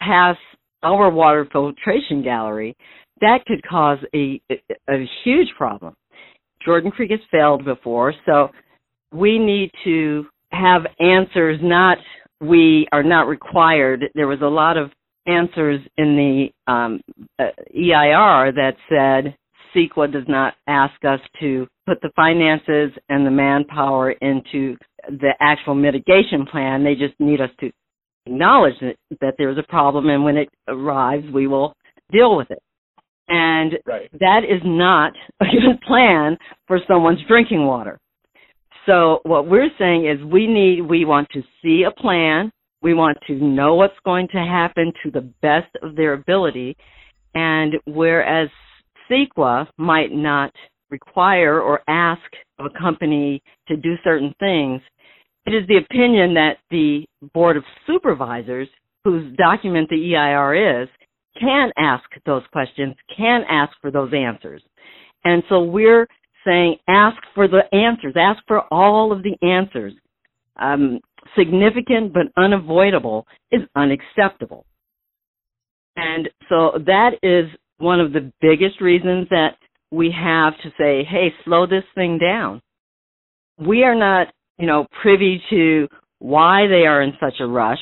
pass 0.00 0.36
our 0.82 1.10
water 1.10 1.46
filtration 1.52 2.22
gallery, 2.22 2.76
that 3.20 3.44
could 3.46 3.62
cause 3.66 3.98
a, 4.14 4.40
a 4.88 5.08
huge 5.24 5.48
problem. 5.56 5.94
Jordan 6.64 6.90
Creek 6.90 7.10
has 7.10 7.20
failed 7.30 7.64
before, 7.64 8.14
so 8.26 8.48
we 9.12 9.38
need 9.38 9.70
to 9.84 10.26
have 10.52 10.82
answers 10.98 11.58
not 11.62 11.98
we 12.40 12.86
are 12.90 13.02
not 13.02 13.28
required. 13.28 14.06
There 14.14 14.26
was 14.26 14.40
a 14.40 14.46
lot 14.46 14.76
of 14.76 14.90
answers 15.26 15.80
in 15.98 16.16
the 16.66 16.72
um, 16.72 17.00
uh, 17.38 17.48
EIR 17.74 18.52
that 18.52 18.72
said 18.88 19.36
CEQA 19.74 20.12
does 20.12 20.24
not 20.26 20.54
ask 20.66 20.94
us 21.04 21.20
to 21.40 21.66
put 21.86 22.00
the 22.00 22.10
finances 22.16 22.96
and 23.08 23.26
the 23.26 23.30
manpower 23.30 24.12
into 24.12 24.76
the 25.08 25.32
actual 25.40 25.74
mitigation 25.74 26.46
plan. 26.50 26.82
They 26.82 26.94
just 26.94 27.18
need 27.18 27.40
us 27.40 27.50
to 27.60 27.70
acknowledge 28.30 28.74
that, 28.80 28.96
that 29.20 29.34
there's 29.38 29.58
a 29.58 29.68
problem 29.68 30.08
and 30.08 30.24
when 30.24 30.36
it 30.36 30.48
arrives 30.68 31.26
we 31.32 31.46
will 31.46 31.74
deal 32.10 32.36
with 32.36 32.50
it. 32.50 32.62
And 33.28 33.74
right. 33.86 34.10
that 34.18 34.40
is 34.44 34.60
not 34.64 35.12
a 35.40 35.44
good 35.44 35.80
plan 35.86 36.36
for 36.66 36.78
someone's 36.88 37.20
drinking 37.28 37.66
water. 37.66 37.98
So 38.86 39.20
what 39.24 39.46
we're 39.46 39.70
saying 39.78 40.06
is 40.06 40.24
we 40.24 40.46
need 40.46 40.82
we 40.82 41.04
want 41.04 41.28
to 41.34 41.42
see 41.62 41.84
a 41.86 42.00
plan. 42.00 42.50
We 42.82 42.94
want 42.94 43.18
to 43.26 43.34
know 43.34 43.74
what's 43.74 43.98
going 44.04 44.28
to 44.28 44.38
happen 44.38 44.92
to 45.04 45.10
the 45.10 45.32
best 45.42 45.68
of 45.82 45.96
their 45.96 46.14
ability. 46.14 46.76
And 47.34 47.74
whereas 47.84 48.48
CEQA 49.08 49.66
might 49.76 50.12
not 50.12 50.52
require 50.90 51.60
or 51.60 51.80
ask 51.88 52.22
a 52.58 52.70
company 52.80 53.42
to 53.68 53.76
do 53.76 53.94
certain 54.02 54.34
things 54.40 54.80
it 55.50 55.62
is 55.62 55.66
the 55.66 55.78
opinion 55.78 56.34
that 56.34 56.58
the 56.70 57.04
Board 57.34 57.56
of 57.56 57.64
Supervisors, 57.86 58.68
whose 59.02 59.36
document 59.36 59.88
the 59.88 60.14
EIR 60.14 60.82
is, 60.82 60.88
can 61.40 61.70
ask 61.76 62.04
those 62.24 62.42
questions, 62.52 62.94
can 63.16 63.42
ask 63.50 63.72
for 63.80 63.90
those 63.90 64.12
answers. 64.14 64.62
And 65.24 65.42
so 65.48 65.62
we're 65.62 66.06
saying 66.46 66.76
ask 66.88 67.16
for 67.34 67.48
the 67.48 67.62
answers, 67.72 68.14
ask 68.16 68.40
for 68.46 68.62
all 68.72 69.12
of 69.12 69.22
the 69.22 69.36
answers. 69.46 69.92
Um, 70.56 71.00
significant 71.36 72.12
but 72.12 72.26
unavoidable 72.40 73.26
is 73.50 73.62
unacceptable. 73.74 74.66
And 75.96 76.28
so 76.48 76.78
that 76.86 77.12
is 77.22 77.50
one 77.78 78.00
of 78.00 78.12
the 78.12 78.32
biggest 78.40 78.80
reasons 78.80 79.26
that 79.30 79.56
we 79.90 80.14
have 80.16 80.54
to 80.62 80.70
say, 80.78 81.04
hey, 81.04 81.32
slow 81.44 81.66
this 81.66 81.84
thing 81.94 82.18
down. 82.18 82.62
We 83.58 83.82
are 83.82 83.96
not 83.96 84.28
you 84.60 84.66
know, 84.66 84.86
privy 85.02 85.42
to 85.50 85.88
why 86.18 86.66
they 86.66 86.86
are 86.86 87.02
in 87.02 87.12
such 87.18 87.40
a 87.40 87.46
rush, 87.46 87.78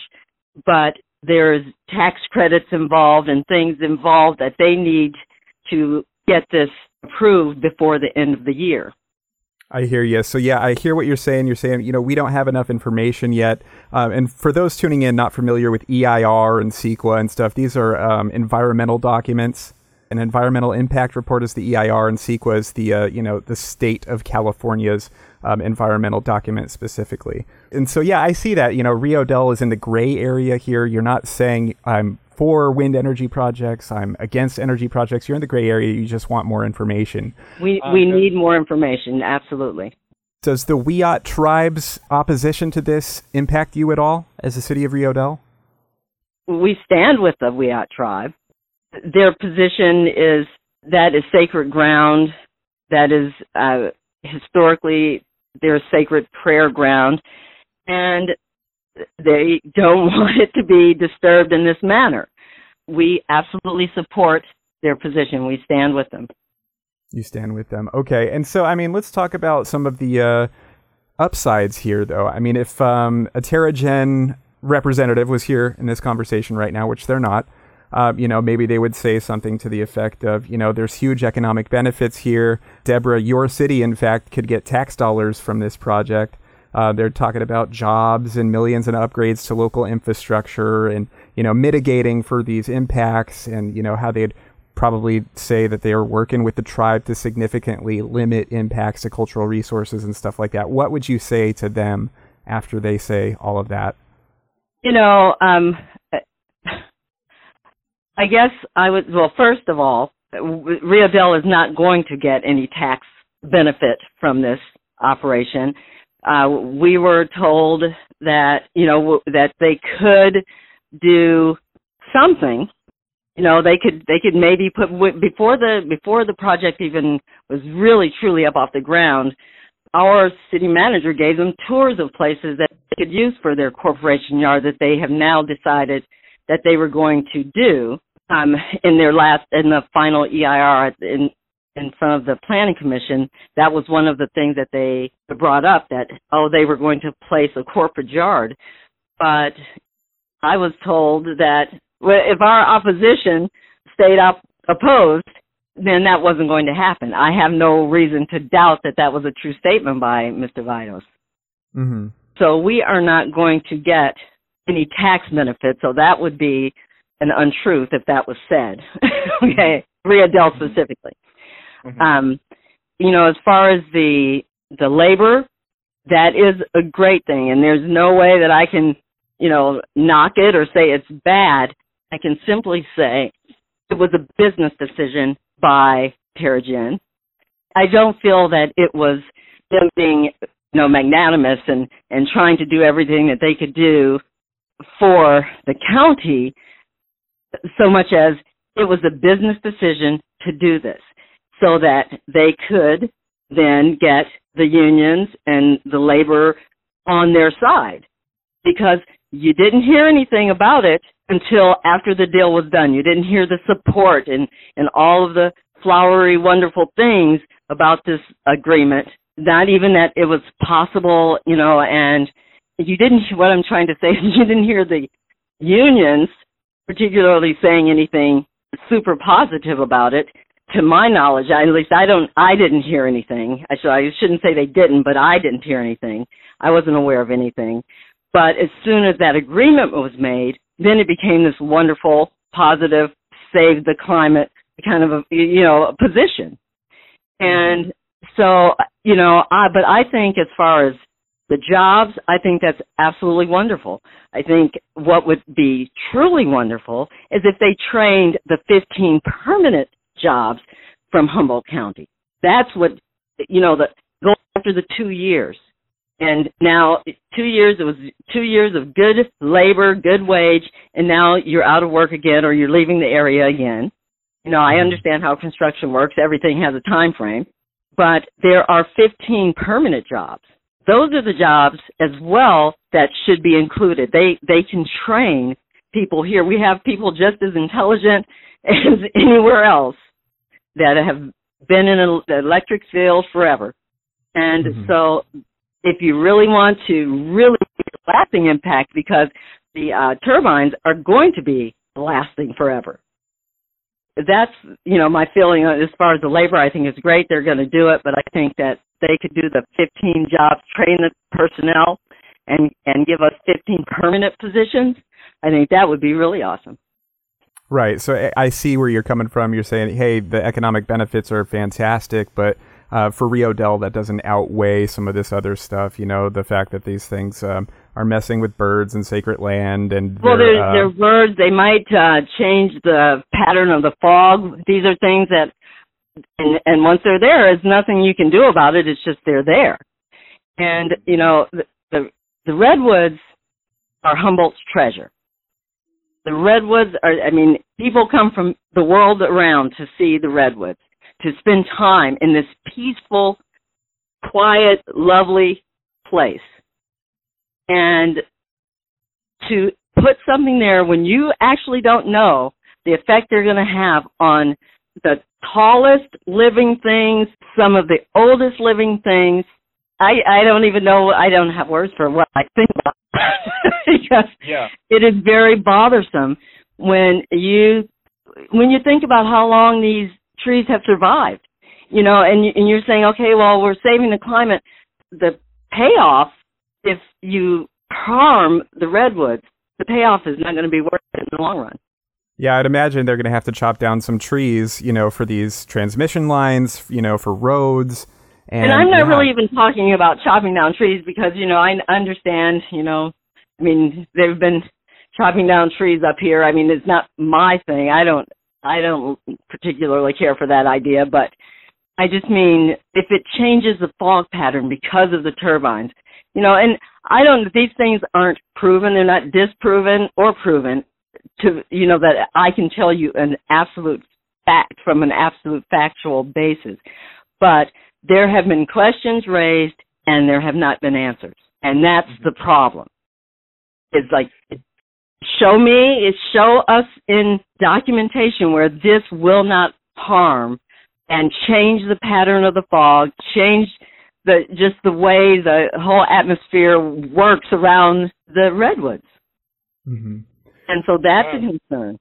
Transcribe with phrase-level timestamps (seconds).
[0.65, 5.13] but there's tax credits involved and things involved that they need
[5.71, 6.69] to get this
[7.05, 8.93] approved before the end of the year.
[9.71, 10.23] I hear you.
[10.23, 11.47] So yeah, I hear what you're saying.
[11.47, 13.61] You're saying, you know, we don't have enough information yet.
[13.93, 17.77] Um, and for those tuning in, not familiar with EIR and CEQA and stuff, these
[17.77, 19.75] are um, environmental documents
[20.11, 23.57] an environmental impact report is the EIR, and CEQA is the uh, you know the
[23.57, 25.11] state of California's
[25.43, 27.47] um, environmental document specifically.
[27.71, 28.75] And so yeah, I see that.
[28.75, 30.87] You know, Rio Dell is in the gray area here.
[30.87, 33.91] You're not saying I'm for wind energy projects.
[33.91, 35.29] I'm against energy projects.
[35.29, 35.93] You're in the gray area.
[35.93, 37.35] You just want more information.
[37.61, 39.23] We we need more information.
[39.23, 39.95] Absolutely.
[40.41, 44.93] Does the Wiyot tribe's opposition to this impact you at all as the city of
[44.93, 45.41] Rio Dell?
[46.47, 48.33] We stand with the Wiyot tribe
[48.93, 50.47] their position is
[50.91, 52.29] that is sacred ground,
[52.91, 53.91] that is uh,
[54.23, 55.23] historically
[55.61, 57.21] their sacred prayer ground,
[57.87, 58.31] and
[59.19, 62.29] they don't want it to be disturbed in this manner.
[62.87, 64.45] We absolutely support
[64.83, 65.47] their position.
[65.47, 66.27] We stand with them.
[67.11, 67.89] You stand with them.
[67.95, 68.31] Okay.
[68.31, 70.49] And so, I mean, let's talk about some of the uh,
[71.19, 72.27] upsides here, though.
[72.27, 77.07] I mean, if um, a Terra-Gen representative was here in this conversation right now, which
[77.07, 77.49] they're not,
[77.93, 80.95] uh, you know, maybe they would say something to the effect of, you know, there's
[80.95, 82.61] huge economic benefits here.
[82.85, 86.37] Deborah, your city, in fact, could get tax dollars from this project.
[86.75, 91.55] Uh, they're talking about jobs and millions in upgrades to local infrastructure and, you know,
[91.55, 94.35] mitigating for these impacts and, you know, how they'd
[94.75, 99.47] probably say that they are working with the tribe to significantly limit impacts to cultural
[99.47, 100.69] resources and stuff like that.
[100.71, 102.11] What would you say to them
[102.47, 103.97] after they say all of that?
[104.83, 105.77] You know, um,
[108.19, 112.43] I guess I would, well, first of all, Rio Dell is not going to get
[112.45, 113.07] any tax
[113.45, 114.59] benefit from this
[115.01, 115.73] operation.
[116.27, 117.85] Uh, we were told
[118.21, 120.45] that, you know, that they could
[121.01, 121.57] do
[122.13, 122.69] something
[123.37, 124.89] you know they could they could maybe put
[125.21, 129.35] before the before the project even was really truly up off the ground
[129.95, 134.39] our city manager gave them tours of places that they could use for their corporation
[134.39, 136.03] yard that they have now decided
[136.49, 137.99] that they were going to do
[138.31, 141.31] um, in their last in the final EIR in
[141.77, 145.65] in front of the planning commission that was one of the things that they brought
[145.65, 148.57] up that oh they were going to place a corporate yard
[149.19, 149.53] but
[150.43, 151.65] I was told that
[152.01, 153.49] if our opposition
[153.95, 155.27] stayed up opposed,
[155.77, 157.13] then that wasn't going to happen.
[157.13, 160.59] I have no reason to doubt that that was a true statement by Mr.
[160.59, 161.03] Vidos.
[161.77, 162.09] Mm-hmm.
[162.39, 164.15] So we are not going to get
[164.69, 165.81] any tax benefits.
[165.83, 166.73] So that would be
[167.21, 168.81] an untruth if that was said.
[169.43, 171.13] okay, Rio Dell specifically.
[171.85, 172.01] Mm-hmm.
[172.01, 172.41] Um,
[172.99, 174.41] you know, as far as the
[174.79, 175.47] the labor,
[176.07, 178.97] that is a great thing, and there's no way that I can,
[179.39, 181.75] you know, knock it or say it's bad.
[182.13, 183.33] I can simply say
[183.91, 186.99] it was a business decision by Terra-Gen.
[187.77, 189.21] I don't feel that it was
[189.71, 194.19] them being you know magnanimous and and trying to do everything that they could do
[194.99, 196.55] for the county
[197.77, 198.35] so much as
[198.77, 201.01] it was a business decision to do this
[201.61, 203.11] so that they could
[203.51, 206.57] then get the unions and the labor
[207.07, 208.05] on their side
[208.65, 208.99] because
[209.31, 212.95] you didn't hear anything about it until after the deal was done.
[212.95, 218.21] You didn't hear the support and, and all of the flowery, wonderful things about this
[218.47, 219.09] agreement.
[219.37, 222.31] Not even that it was possible, you know, and
[222.79, 225.09] you didn't, what I'm trying to say is you didn't hear the
[225.61, 226.29] unions
[226.89, 228.45] particularly saying anything
[228.89, 230.27] super positive about it.
[230.75, 233.65] To my knowledge, at least I don't, I didn't hear anything.
[233.71, 236.27] I, so I shouldn't say they didn't, but I didn't hear anything.
[236.61, 237.83] I wasn't aware of anything.
[238.33, 243.11] But as soon as that agreement was made, then it became this wonderful, positive,
[243.53, 244.51] save the climate
[244.85, 246.59] kind of a you know position.
[247.41, 247.93] And
[248.37, 248.75] so
[249.05, 250.95] you know, I but I think as far as
[251.49, 254.03] the jobs, I think that's absolutely wonderful.
[254.33, 259.89] I think what would be truly wonderful is if they trained the 15 permanent
[260.23, 260.61] jobs
[261.11, 262.09] from Humboldt County.
[262.43, 262.93] That's what
[263.49, 263.87] you know, the
[264.23, 265.57] go after the 2 years
[266.21, 266.99] and now
[267.37, 267.95] two years it was
[268.33, 270.63] two years of good labor good wage
[270.95, 273.91] and now you're out of work again or you're leaving the area again
[274.45, 274.81] you know i mm-hmm.
[274.83, 277.47] understand how construction works everything has a time frame
[277.97, 280.43] but there are 15 permanent jobs
[280.89, 285.55] those are the jobs as well that should be included they they can train
[285.95, 288.27] people here we have people just as intelligent
[288.67, 289.97] as anywhere else
[290.75, 291.31] that have
[291.69, 293.75] been in the electric field forever
[294.35, 294.85] and mm-hmm.
[294.89, 295.23] so
[295.85, 297.59] if you really want to really
[298.09, 299.29] lasting impact because
[299.75, 303.01] the uh, turbines are going to be lasting forever.
[304.27, 304.53] That's
[304.85, 306.57] you know my feeling as far as the labor.
[306.57, 309.35] I think it's great they're going to do it, but I think that they could
[309.35, 311.99] do the 15 jobs, train the personnel,
[312.47, 314.97] and and give us 15 permanent positions.
[315.43, 316.79] I think that would be really awesome.
[317.71, 318.01] Right.
[318.01, 319.53] So I see where you're coming from.
[319.53, 322.57] You're saying, hey, the economic benefits are fantastic, but
[322.91, 325.99] uh, for Rio Dell, that doesn't outweigh some of this other stuff.
[325.99, 329.93] You know, the fact that these things um, are messing with birds and sacred land,
[329.93, 331.37] and well, they're, uh, they're birds.
[331.37, 334.61] They might uh, change the pattern of the fog.
[334.69, 335.51] These are things that,
[336.39, 338.87] and, and once they're there, there's nothing you can do about it.
[338.87, 339.79] It's just they're there.
[340.59, 342.11] And you know, the the,
[342.47, 343.19] the redwoods
[344.05, 345.11] are Humboldt's treasure.
[346.25, 347.21] The redwoods are.
[347.21, 350.79] I mean, people come from the world around to see the redwoods
[351.23, 352.45] to spend time in this
[352.77, 353.39] peaceful,
[354.31, 355.65] quiet, lovely
[356.09, 356.39] place.
[357.69, 358.19] And
[359.49, 362.53] to put something there when you actually don't know
[362.85, 364.57] the effect they're going to have on
[365.03, 365.17] the
[365.53, 369.45] tallest living things, some of the oldest living things.
[370.01, 371.11] I I don't even know.
[371.11, 372.95] I don't have words for what I think about
[373.87, 374.69] because yeah.
[374.91, 376.37] it is very bothersome
[376.77, 377.89] when you
[378.53, 380.11] when you think about how long these
[380.43, 381.47] trees have survived.
[381.91, 384.63] You know, and and you're saying, okay, well, we're saving the climate.
[385.11, 385.39] The
[385.73, 386.31] payoff,
[386.89, 389.43] if you harm the redwoods,
[389.79, 391.77] the payoff is not going to be worth it in the long run.
[392.37, 395.25] Yeah, I'd imagine they're going to have to chop down some trees, you know, for
[395.25, 398.07] these transmission lines, you know, for roads.
[398.49, 399.09] And, and I'm not yeah.
[399.09, 403.13] really even talking about chopping down trees because, you know, I understand, you know,
[403.61, 404.63] I mean, they've been
[405.17, 406.45] chopping down trees up here.
[406.45, 407.91] I mean, it's not my thing.
[407.91, 408.29] I don't,
[408.63, 409.19] I don't
[409.51, 411.31] particularly care for that idea, but
[411.99, 415.91] I just mean if it changes the fog pattern because of the turbines,
[416.39, 416.79] you know, and
[417.11, 418.95] I don't, these things aren't proven.
[418.95, 420.85] They're not disproven or proven
[421.41, 424.01] to you know that I can tell you an absolute
[424.45, 426.79] fact from an absolute factual basis.
[427.41, 427.67] But
[428.05, 429.75] there have been questions raised
[430.07, 431.35] and there have not been answers.
[431.65, 432.25] And that's mm-hmm.
[432.25, 432.87] the problem.
[433.91, 434.31] It's like
[435.41, 440.61] show me, it show us in documentation where this will not harm
[441.09, 443.67] and change the pattern of the fog, change
[444.29, 449.07] the just the way the whole atmosphere works around the redwoods.
[449.89, 450.19] Mm-hmm.
[450.69, 451.99] And so that's a concern.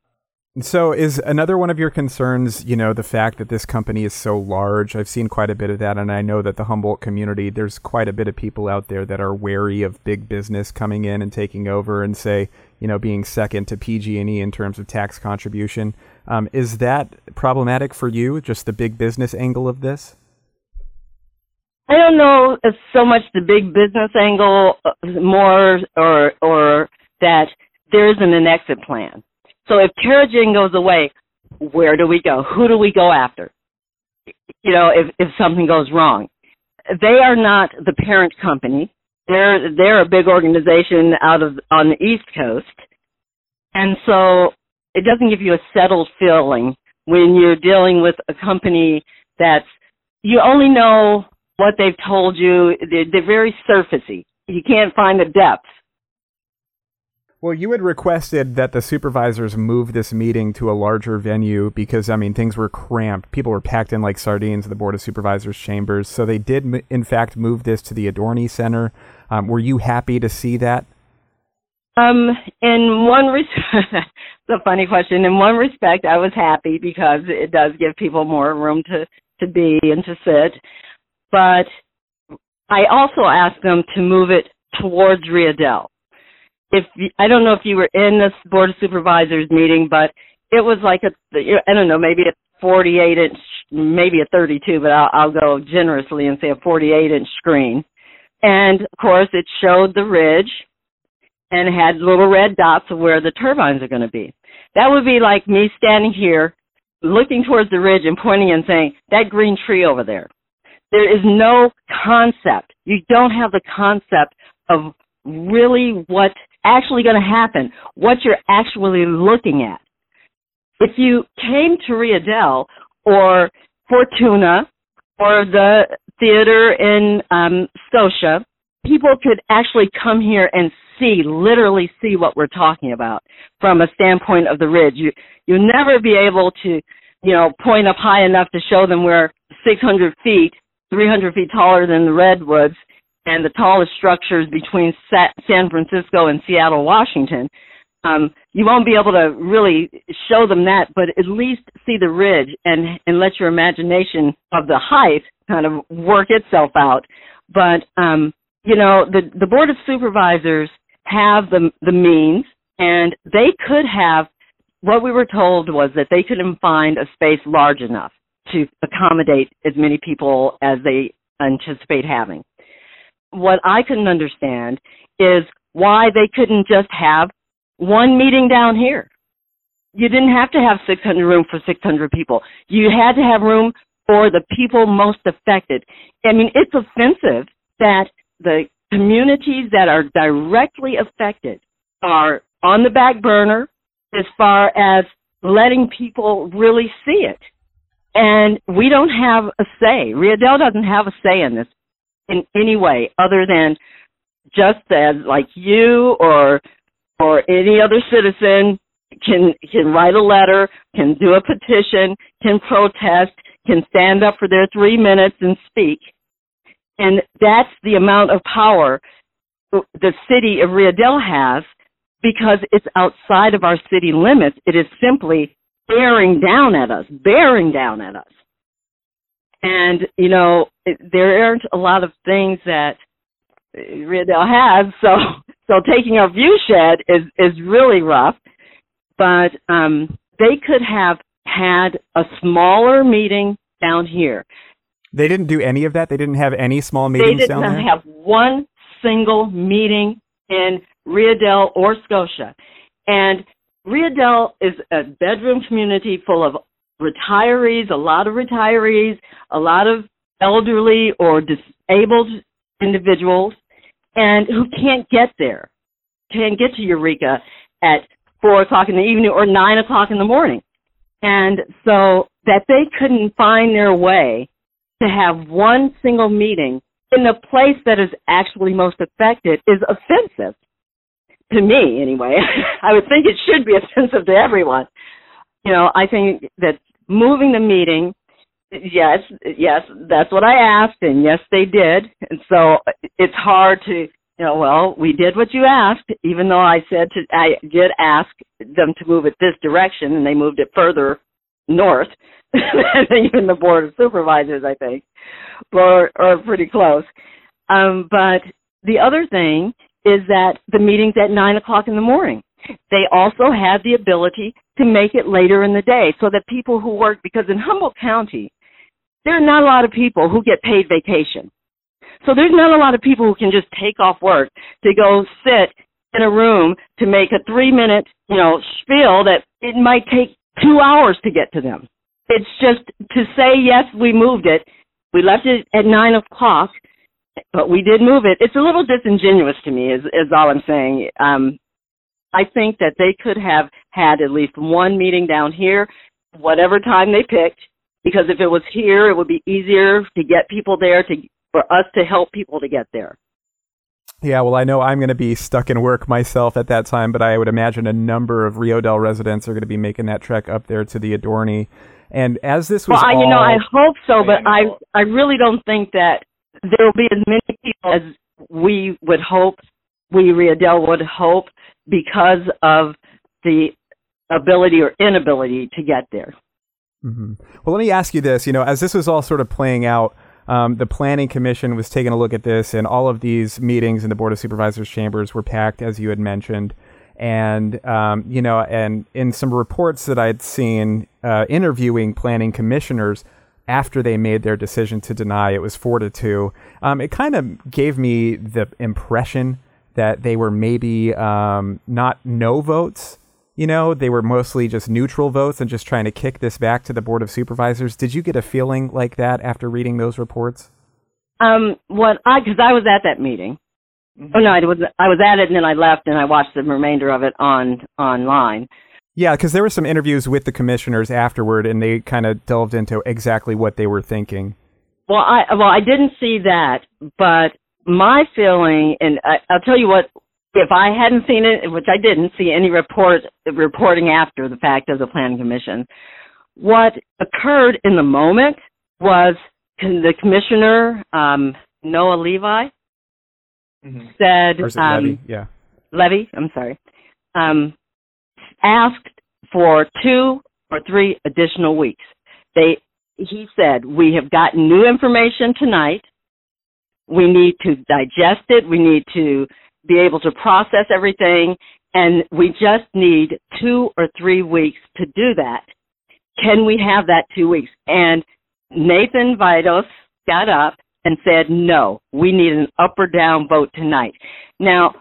[0.60, 4.14] So is another one of your concerns, you know, the fact that this company is
[4.14, 4.96] so large?
[4.96, 7.78] I've seen quite a bit of that and I know that the Humboldt community, there's
[7.78, 11.22] quite a bit of people out there that are wary of big business coming in
[11.22, 15.20] and taking over and say, you know, being second to PG&E in terms of tax
[15.20, 15.94] contribution.
[16.28, 20.16] Um, is that problematic for you, just the big business angle of this?
[21.90, 26.90] I don't know if so much the big business angle uh, more or or
[27.22, 27.48] that
[27.92, 29.24] there isn't an exit plan.
[29.68, 31.12] So if Terra-Gen goes away,
[31.60, 32.44] where do we go?
[32.56, 33.52] Who do we go after?
[34.64, 36.28] You know, if, if something goes wrong.
[37.02, 38.94] They are not the parent company.
[39.28, 42.66] They're, they're a big organization out of, on the East Coast.
[43.74, 44.52] And so
[44.94, 49.04] it doesn't give you a settled feeling when you're dealing with a company
[49.38, 49.68] that's,
[50.24, 51.26] you only know
[51.58, 52.76] what they've told you.
[52.90, 54.24] They're, they're very surfacey.
[54.48, 55.66] You can't find the depth
[57.40, 62.10] well, you had requested that the supervisors move this meeting to a larger venue because,
[62.10, 63.32] I mean, things were cramped.
[63.32, 66.10] People were packed in like sardines in the Board of Supervisors chambers.
[66.10, 68.92] So they did, in fact, move this to the Adorni Center.
[69.30, 70.86] Um, were you happy to see that?
[71.96, 72.30] Um,
[72.64, 73.56] in one respect,
[73.94, 75.24] it's a funny question.
[75.24, 79.06] In one respect, I was happy because it does give people more room to,
[79.42, 80.60] to be and to sit.
[81.32, 81.68] But
[82.70, 84.46] I also asked them to move it
[84.80, 85.90] towards Rio Dell
[86.72, 86.86] if
[87.18, 90.12] I don't know if you were in this board of supervisors meeting, but
[90.52, 91.12] it was like a
[91.68, 93.38] I don't know maybe a 48 inch,
[93.72, 97.84] maybe a 32, but I'll, I'll go generously and say a 48 inch screen,
[98.42, 100.52] and of course it showed the ridge
[101.52, 104.34] and had little red dots of where the turbines are going to be.
[104.76, 106.54] That would be like me standing here
[107.02, 110.28] looking towards the ridge and pointing and saying that green tree over there.
[110.92, 111.72] There is no
[112.06, 112.74] concept.
[112.86, 114.36] You don't have the concept
[114.70, 114.94] of
[115.26, 116.32] really what
[116.64, 119.82] actually going to happen, what you're actually looking at.
[120.80, 122.68] If you came to Rio Dell
[123.06, 123.50] or
[123.90, 124.70] Fortuna
[125.20, 125.84] or the
[126.20, 128.46] theater in um, Scotia,
[128.86, 133.24] people could actually come here and see, literally see what we're talking about
[133.60, 134.94] from a standpoint of the ridge.
[134.96, 135.12] You
[135.46, 136.82] you'll never be able to,
[137.24, 139.32] you know, point up high enough to show them we're
[139.66, 140.54] 600 feet,
[140.90, 142.76] 300 feet taller than the redwoods,
[143.28, 147.50] and the tallest structures between San Francisco and Seattle, Washington.
[148.04, 149.90] Um, you won't be able to really
[150.30, 154.68] show them that, but at least see the ridge and and let your imagination of
[154.68, 157.06] the height kind of work itself out.
[157.54, 160.70] But um, you know, the the board of supervisors
[161.04, 162.46] have the the means,
[162.80, 164.28] and they could have.
[164.82, 168.12] What we were told was that they couldn't find a space large enough
[168.52, 172.44] to accommodate as many people as they anticipate having
[173.32, 174.80] what I couldn't understand
[175.20, 177.30] is why they couldn't just have
[177.78, 179.10] one meeting down here.
[179.94, 182.42] You didn't have to have 600 room for 600 people.
[182.68, 183.74] You had to have room
[184.06, 185.84] for the people most affected.
[186.24, 187.48] I mean, it's offensive
[187.80, 188.06] that
[188.40, 191.60] the communities that are directly affected
[192.02, 193.68] are on the back burner
[194.14, 195.06] as far as
[195.44, 197.40] letting people really see it.
[198.18, 200.14] And we don't have a say.
[200.16, 201.68] Rio Dell doesn't have a say in this
[202.30, 203.78] in any way other than
[204.56, 206.60] just as like you or
[207.20, 208.80] or any other citizen
[209.24, 214.48] can can write a letter, can do a petition, can protest, can stand up for
[214.48, 216.00] their three minutes and speak.
[216.98, 219.00] And that's the amount of power
[219.72, 221.64] the city of Rio Dell has
[222.24, 224.58] because it's outside of our city limits.
[224.66, 225.56] It is simply
[225.88, 228.32] bearing down at us, bearing down at us.
[229.64, 232.98] And, you know, it, there aren't a lot of things that
[233.74, 235.10] Rio has, so
[235.68, 238.36] so taking our view shed is is really rough.
[239.18, 244.46] But um, they could have had a smaller meeting down here.
[245.14, 246.10] They didn't do any of that.
[246.10, 247.82] They didn't have any small meetings they didn't down there.
[247.82, 248.68] have one
[249.02, 250.20] single meeting
[250.50, 252.56] in Rio Dell or Scotia,
[253.08, 253.44] and
[253.88, 256.58] Rio Dell is a bedroom community full of
[257.02, 259.18] retirees, a lot of retirees,
[259.50, 260.04] a lot of
[260.42, 262.28] elderly or disabled
[262.82, 263.54] individuals,
[264.14, 265.70] and who can't get there,
[266.34, 267.38] can't get to Eureka
[267.82, 268.02] at
[268.42, 270.62] four o'clock in the evening or nine o'clock in the morning.
[271.22, 274.50] And so that they couldn't find their way
[275.02, 276.82] to have one single meeting
[277.16, 280.56] in the place that is actually most affected is offensive
[281.54, 282.38] to me anyway.
[282.82, 284.88] I would think it should be offensive to everyone.
[285.66, 288.14] You know, I think that moving the meeting,
[288.72, 289.20] yes,
[289.58, 292.06] yes, that's what I asked, and yes, they did.
[292.30, 292.78] And so
[293.18, 297.10] it's hard to, you know, well, we did what you asked, even though I said
[297.12, 298.30] to, I did ask
[298.60, 301.20] them to move it this direction, and they moved it further
[301.68, 302.08] north
[302.56, 305.04] even the board of supervisors, I think,
[305.74, 307.04] or or pretty close.
[307.70, 308.42] Um, but
[308.84, 309.74] the other thing
[310.08, 312.42] is that the meeting's at nine o'clock in the morning.
[312.92, 316.80] They also have the ability to make it later in the day so that people
[316.80, 318.52] who work, because in Humboldt County,
[319.26, 321.52] there are not a lot of people who get paid vacation.
[322.26, 324.50] So there's not a lot of people who can just take off work
[324.84, 325.70] to go sit
[326.14, 330.36] in a room to make a three minute, you know, spiel that it might take
[330.64, 331.88] two hours to get to them.
[332.30, 334.64] It's just to say, yes, we moved it.
[335.14, 336.72] We left it at nine o'clock
[337.54, 338.38] but we did move it.
[338.40, 341.10] It's a little disingenuous to me, is is all I'm saying.
[341.20, 341.58] Um,
[342.34, 345.88] I think that they could have had at least one meeting down here,
[346.38, 347.60] whatever time they picked,
[348.04, 351.16] because if it was here, it would be easier to get people there to
[351.52, 353.18] for us to help people to get there.
[354.22, 357.12] Yeah, well, I know I'm going to be stuck in work myself at that time,
[357.12, 360.08] but I would imagine a number of Rio Dell residents are going to be making
[360.08, 361.68] that trek up there to the Adorni.
[362.10, 363.22] And as this was, well, all...
[363.22, 366.24] you know, I hope so, but I I really don't think that
[366.64, 368.02] there will be as many people as
[368.50, 369.56] we would hope,
[370.12, 371.46] we Rio Dell would hope,
[371.88, 372.96] because of
[373.44, 373.70] the
[374.30, 376.34] ability or inability to get there.
[377.04, 377.34] Mm-hmm.
[377.64, 378.48] Well, let me ask you this.
[378.48, 380.16] You know, as this was all sort of playing out,
[380.48, 384.04] um, the Planning Commission was taking a look at this, and all of these meetings
[384.04, 386.74] in the Board of Supervisors chambers were packed, as you had mentioned.
[387.18, 393.24] And, um, you know, and in some reports that I'd seen uh, interviewing planning commissioners,
[393.68, 396.54] after they made their decision to deny, it was four to two.
[396.82, 399.60] Um, it kind of gave me the impression
[399.96, 403.18] that they were maybe um, not no votes.
[403.56, 406.84] You know, they were mostly just neutral votes and just trying to kick this back
[406.84, 407.96] to the board of supervisors.
[407.96, 410.70] Did you get a feeling like that after reading those reports?
[411.40, 413.58] Um, what I because I was at that meeting.
[414.20, 414.32] Mm-hmm.
[414.36, 416.56] Oh no, I was I was at it and then I left and I watched
[416.56, 418.68] the remainder of it on online.
[419.18, 422.76] Yeah, because there were some interviews with the commissioners afterward, and they kind of delved
[422.76, 424.56] into exactly what they were thinking.
[425.10, 426.82] Well, I well I didn't see that,
[427.18, 430.12] but my feeling, and I, I'll tell you what,
[430.54, 434.88] if I hadn't seen it, which I didn't see any report reporting after the fact
[434.88, 435.88] of the planning commission,
[436.54, 438.58] what occurred in the moment
[439.00, 439.36] was
[439.80, 442.66] the commissioner um, Noah Levi
[443.84, 444.08] mm-hmm.
[444.20, 445.20] said, um, Levy?
[445.28, 445.46] Yeah,
[445.92, 446.30] Levy.
[446.36, 446.80] I'm sorry.
[447.34, 447.74] Um,
[448.64, 449.08] asked
[449.52, 450.42] for two
[450.72, 452.04] or three additional weeks.
[452.56, 452.78] They,
[453.18, 456.02] he said, we have gotten new information tonight.
[457.08, 458.68] We need to digest it.
[458.68, 459.48] We need to
[459.88, 461.56] be able to process everything.
[461.94, 465.64] And we just need two or three weeks to do that.
[466.44, 467.72] Can we have that two weeks?
[467.88, 468.24] And
[468.70, 469.86] Nathan Vajdos
[470.28, 474.14] got up and said, no, we need an up or down vote tonight.
[474.60, 474.94] Now,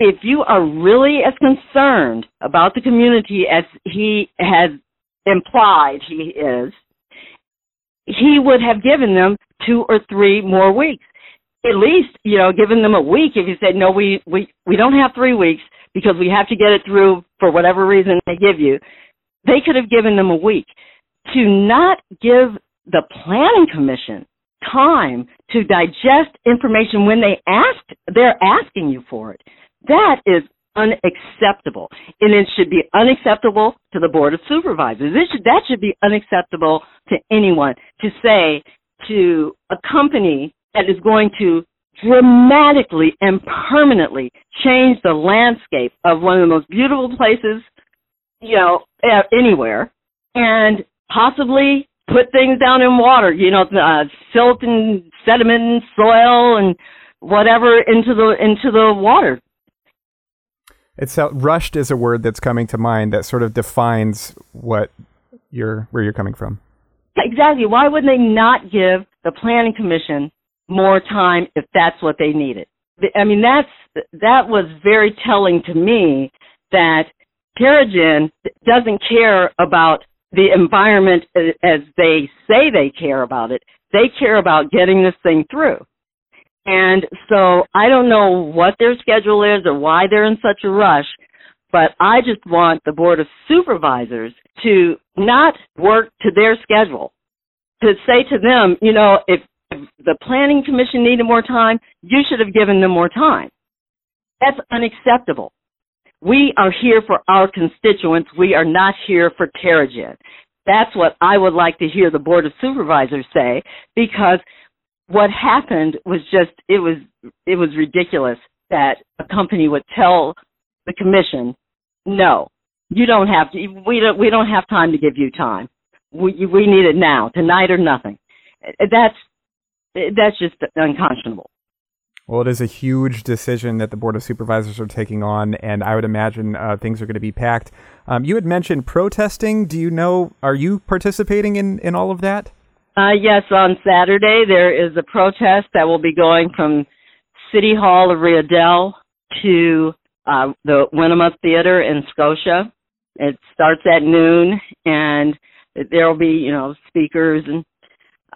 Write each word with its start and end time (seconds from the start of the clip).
if 0.00 0.16
you 0.22 0.42
are 0.48 0.64
really 0.64 1.20
as 1.24 1.34
concerned 1.38 2.26
about 2.40 2.74
the 2.74 2.80
community 2.80 3.44
as 3.52 3.64
he 3.84 4.30
has 4.38 4.70
implied 5.26 6.00
he 6.08 6.32
is, 6.34 6.72
he 8.06 8.38
would 8.42 8.60
have 8.62 8.82
given 8.82 9.14
them 9.14 9.36
two 9.66 9.84
or 9.90 10.00
three 10.08 10.40
more 10.40 10.72
weeks. 10.72 11.04
At 11.66 11.76
least, 11.76 12.16
you 12.24 12.38
know, 12.38 12.50
given 12.50 12.82
them 12.82 12.94
a 12.94 13.00
week 13.00 13.32
if 13.36 13.46
you 13.46 13.56
said, 13.60 13.76
no, 13.76 13.90
we, 13.90 14.22
we, 14.26 14.48
we 14.66 14.76
don't 14.76 14.94
have 14.94 15.10
three 15.14 15.34
weeks 15.34 15.60
because 15.92 16.14
we 16.18 16.32
have 16.34 16.48
to 16.48 16.56
get 16.56 16.72
it 16.72 16.80
through 16.86 17.22
for 17.38 17.52
whatever 17.52 17.86
reason 17.86 18.18
they 18.24 18.36
give 18.36 18.58
you. 18.58 18.78
They 19.46 19.60
could 19.64 19.76
have 19.76 19.90
given 19.90 20.16
them 20.16 20.30
a 20.30 20.36
week. 20.36 20.66
To 21.34 21.44
not 21.44 21.98
give 22.22 22.56
the 22.86 23.02
planning 23.22 23.66
commission 23.70 24.26
time 24.72 25.26
to 25.50 25.62
digest 25.64 26.36
information 26.46 27.04
when 27.04 27.20
they 27.20 27.40
asked 27.46 27.98
they're 28.14 28.42
asking 28.42 28.88
you 28.88 29.04
for 29.08 29.32
it 29.32 29.40
that 29.88 30.20
is 30.26 30.42
unacceptable. 30.76 31.88
And 32.20 32.32
it 32.32 32.46
should 32.56 32.70
be 32.70 32.82
unacceptable 32.94 33.74
to 33.92 34.00
the 34.00 34.08
Board 34.08 34.34
of 34.34 34.40
Supervisors. 34.48 35.12
It 35.14 35.28
should, 35.32 35.44
that 35.44 35.62
should 35.68 35.80
be 35.80 35.96
unacceptable 36.02 36.82
to 37.08 37.16
anyone 37.30 37.74
to 38.00 38.08
say 38.22 38.62
to 39.08 39.52
a 39.70 39.76
company 39.90 40.54
that 40.74 40.84
is 40.88 41.00
going 41.02 41.30
to 41.38 41.64
dramatically 42.02 43.12
and 43.20 43.40
permanently 43.70 44.30
change 44.64 44.98
the 45.02 45.12
landscape 45.12 45.92
of 46.04 46.20
one 46.20 46.40
of 46.40 46.48
the 46.48 46.54
most 46.54 46.68
beautiful 46.68 47.14
places, 47.16 47.62
you 48.40 48.56
know, 48.56 48.80
anywhere, 49.32 49.92
and 50.34 50.84
possibly 51.12 51.88
put 52.08 52.30
things 52.32 52.58
down 52.58 52.82
in 52.82 52.96
water, 52.96 53.32
you 53.32 53.50
know, 53.50 53.62
uh, 53.62 54.04
silt 54.32 54.62
and 54.62 55.10
sediment 55.24 55.62
and 55.62 55.82
soil 55.96 56.56
and 56.56 56.76
whatever 57.20 57.80
into 57.80 58.14
the 58.14 58.34
into 58.40 58.70
the 58.70 58.92
water. 58.94 59.40
It's 60.96 61.18
rushed 61.32 61.76
is 61.76 61.90
a 61.90 61.96
word 61.96 62.22
that's 62.22 62.40
coming 62.40 62.66
to 62.68 62.78
mind 62.78 63.12
that 63.12 63.24
sort 63.24 63.42
of 63.42 63.54
defines 63.54 64.34
what 64.52 64.90
you're 65.50 65.88
where 65.90 66.02
you're 66.02 66.12
coming 66.12 66.34
from. 66.34 66.60
Exactly. 67.16 67.66
Why 67.66 67.88
would 67.88 68.04
they 68.04 68.18
not 68.18 68.64
give 68.64 69.06
the 69.24 69.32
planning 69.40 69.74
commission 69.76 70.30
more 70.68 71.00
time 71.00 71.46
if 71.56 71.64
that's 71.74 72.00
what 72.02 72.16
they 72.18 72.32
needed? 72.32 72.66
I 73.14 73.24
mean, 73.24 73.42
that's 73.42 74.04
that 74.12 74.48
was 74.48 74.66
very 74.82 75.16
telling 75.26 75.62
to 75.66 75.74
me 75.74 76.30
that 76.70 77.04
Terra-Gen 77.58 78.30
doesn't 78.64 79.02
care 79.08 79.52
about 79.58 80.04
the 80.32 80.48
environment 80.54 81.24
as 81.36 81.80
they 81.96 82.30
say 82.46 82.70
they 82.70 82.92
care 82.96 83.22
about 83.22 83.50
it. 83.50 83.62
They 83.92 84.10
care 84.18 84.36
about 84.36 84.70
getting 84.70 85.02
this 85.02 85.14
thing 85.22 85.44
through. 85.50 85.84
And 86.66 87.06
so 87.28 87.64
I 87.74 87.88
don't 87.88 88.08
know 88.08 88.30
what 88.30 88.74
their 88.78 88.96
schedule 88.98 89.42
is 89.42 89.64
or 89.64 89.78
why 89.78 90.04
they're 90.08 90.26
in 90.26 90.38
such 90.42 90.60
a 90.64 90.68
rush, 90.68 91.06
but 91.72 91.92
I 91.98 92.20
just 92.20 92.44
want 92.46 92.82
the 92.84 92.92
Board 92.92 93.20
of 93.20 93.26
Supervisors 93.48 94.32
to 94.62 94.96
not 95.16 95.54
work 95.78 96.10
to 96.22 96.30
their 96.34 96.56
schedule. 96.62 97.12
To 97.82 97.94
say 98.06 98.24
to 98.28 98.38
them, 98.38 98.76
you 98.82 98.92
know, 98.92 99.20
if 99.26 99.40
the 99.70 100.16
Planning 100.22 100.62
Commission 100.64 101.02
needed 101.02 101.24
more 101.24 101.42
time, 101.42 101.78
you 102.02 102.20
should 102.28 102.40
have 102.40 102.52
given 102.52 102.80
them 102.80 102.90
more 102.90 103.08
time. 103.08 103.48
That's 104.40 104.58
unacceptable. 104.70 105.52
We 106.20 106.52
are 106.58 106.72
here 106.82 107.02
for 107.06 107.20
our 107.28 107.50
constituents. 107.50 108.28
We 108.38 108.54
are 108.54 108.64
not 108.64 108.94
here 109.06 109.32
for 109.36 109.50
Terra-Gen. 109.62 110.16
That's 110.66 110.94
what 110.94 111.16
I 111.22 111.38
would 111.38 111.54
like 111.54 111.78
to 111.78 111.88
hear 111.88 112.10
the 112.10 112.18
Board 112.18 112.44
of 112.44 112.52
Supervisors 112.60 113.24
say 113.32 113.62
because 113.96 114.38
what 115.10 115.30
happened 115.30 115.98
was 116.06 116.20
just 116.30 116.52
it 116.68 116.78
was 116.78 116.96
it 117.46 117.56
was 117.56 117.70
ridiculous 117.76 118.38
that 118.70 118.96
a 119.18 119.24
company 119.24 119.68
would 119.68 119.82
tell 119.96 120.34
the 120.86 120.92
commission, 120.92 121.54
no, 122.06 122.48
you 122.88 123.06
don't 123.06 123.26
have 123.26 123.50
to. 123.52 123.58
We 123.86 124.00
don't 124.00 124.18
we 124.18 124.30
don't 124.30 124.48
have 124.48 124.66
time 124.68 124.92
to 124.92 124.98
give 124.98 125.16
you 125.16 125.30
time. 125.30 125.68
We 126.12 126.46
we 126.46 126.66
need 126.66 126.86
it 126.86 126.96
now, 126.96 127.30
tonight 127.34 127.70
or 127.70 127.78
nothing. 127.78 128.18
That's 128.78 129.16
that's 129.94 130.38
just 130.38 130.54
unconscionable. 130.76 131.50
Well, 132.28 132.42
it 132.42 132.46
is 132.46 132.60
a 132.60 132.66
huge 132.66 133.24
decision 133.24 133.78
that 133.78 133.90
the 133.90 133.96
Board 133.96 134.14
of 134.14 134.22
Supervisors 134.22 134.78
are 134.78 134.86
taking 134.86 135.24
on, 135.24 135.54
and 135.56 135.82
I 135.82 135.96
would 135.96 136.04
imagine 136.04 136.54
uh, 136.54 136.76
things 136.76 137.02
are 137.02 137.06
going 137.06 137.14
to 137.14 137.20
be 137.20 137.32
packed. 137.32 137.72
Um, 138.06 138.24
you 138.24 138.36
had 138.36 138.46
mentioned 138.46 138.86
protesting. 138.86 139.66
Do 139.66 139.76
you 139.76 139.90
know, 139.90 140.32
are 140.40 140.54
you 140.54 140.78
participating 140.78 141.56
in, 141.56 141.80
in 141.80 141.96
all 141.96 142.12
of 142.12 142.20
that? 142.20 142.52
Uh, 142.96 143.12
yes, 143.12 143.42
on 143.50 143.76
Saturday 143.84 144.44
there 144.46 144.74
is 144.74 144.96
a 144.96 145.02
protest 145.02 145.68
that 145.74 145.84
will 145.84 146.00
be 146.00 146.14
going 146.14 146.50
from 146.54 146.86
City 147.52 147.74
Hall 147.74 148.12
of 148.12 148.20
Rio 148.20 148.42
Dell 148.42 148.96
to 149.42 149.92
uh, 150.26 150.52
the 150.64 150.86
Winema 150.92 151.30
Theater 151.42 151.82
in 151.82 152.02
Scotia. 152.10 152.72
It 153.16 153.38
starts 153.52 153.82
at 153.86 154.02
noon, 154.02 154.60
and 154.84 155.38
there 155.90 156.08
will 156.08 156.18
be, 156.18 156.26
you 156.26 156.52
know, 156.52 156.74
speakers 156.88 157.44
and 157.46 157.64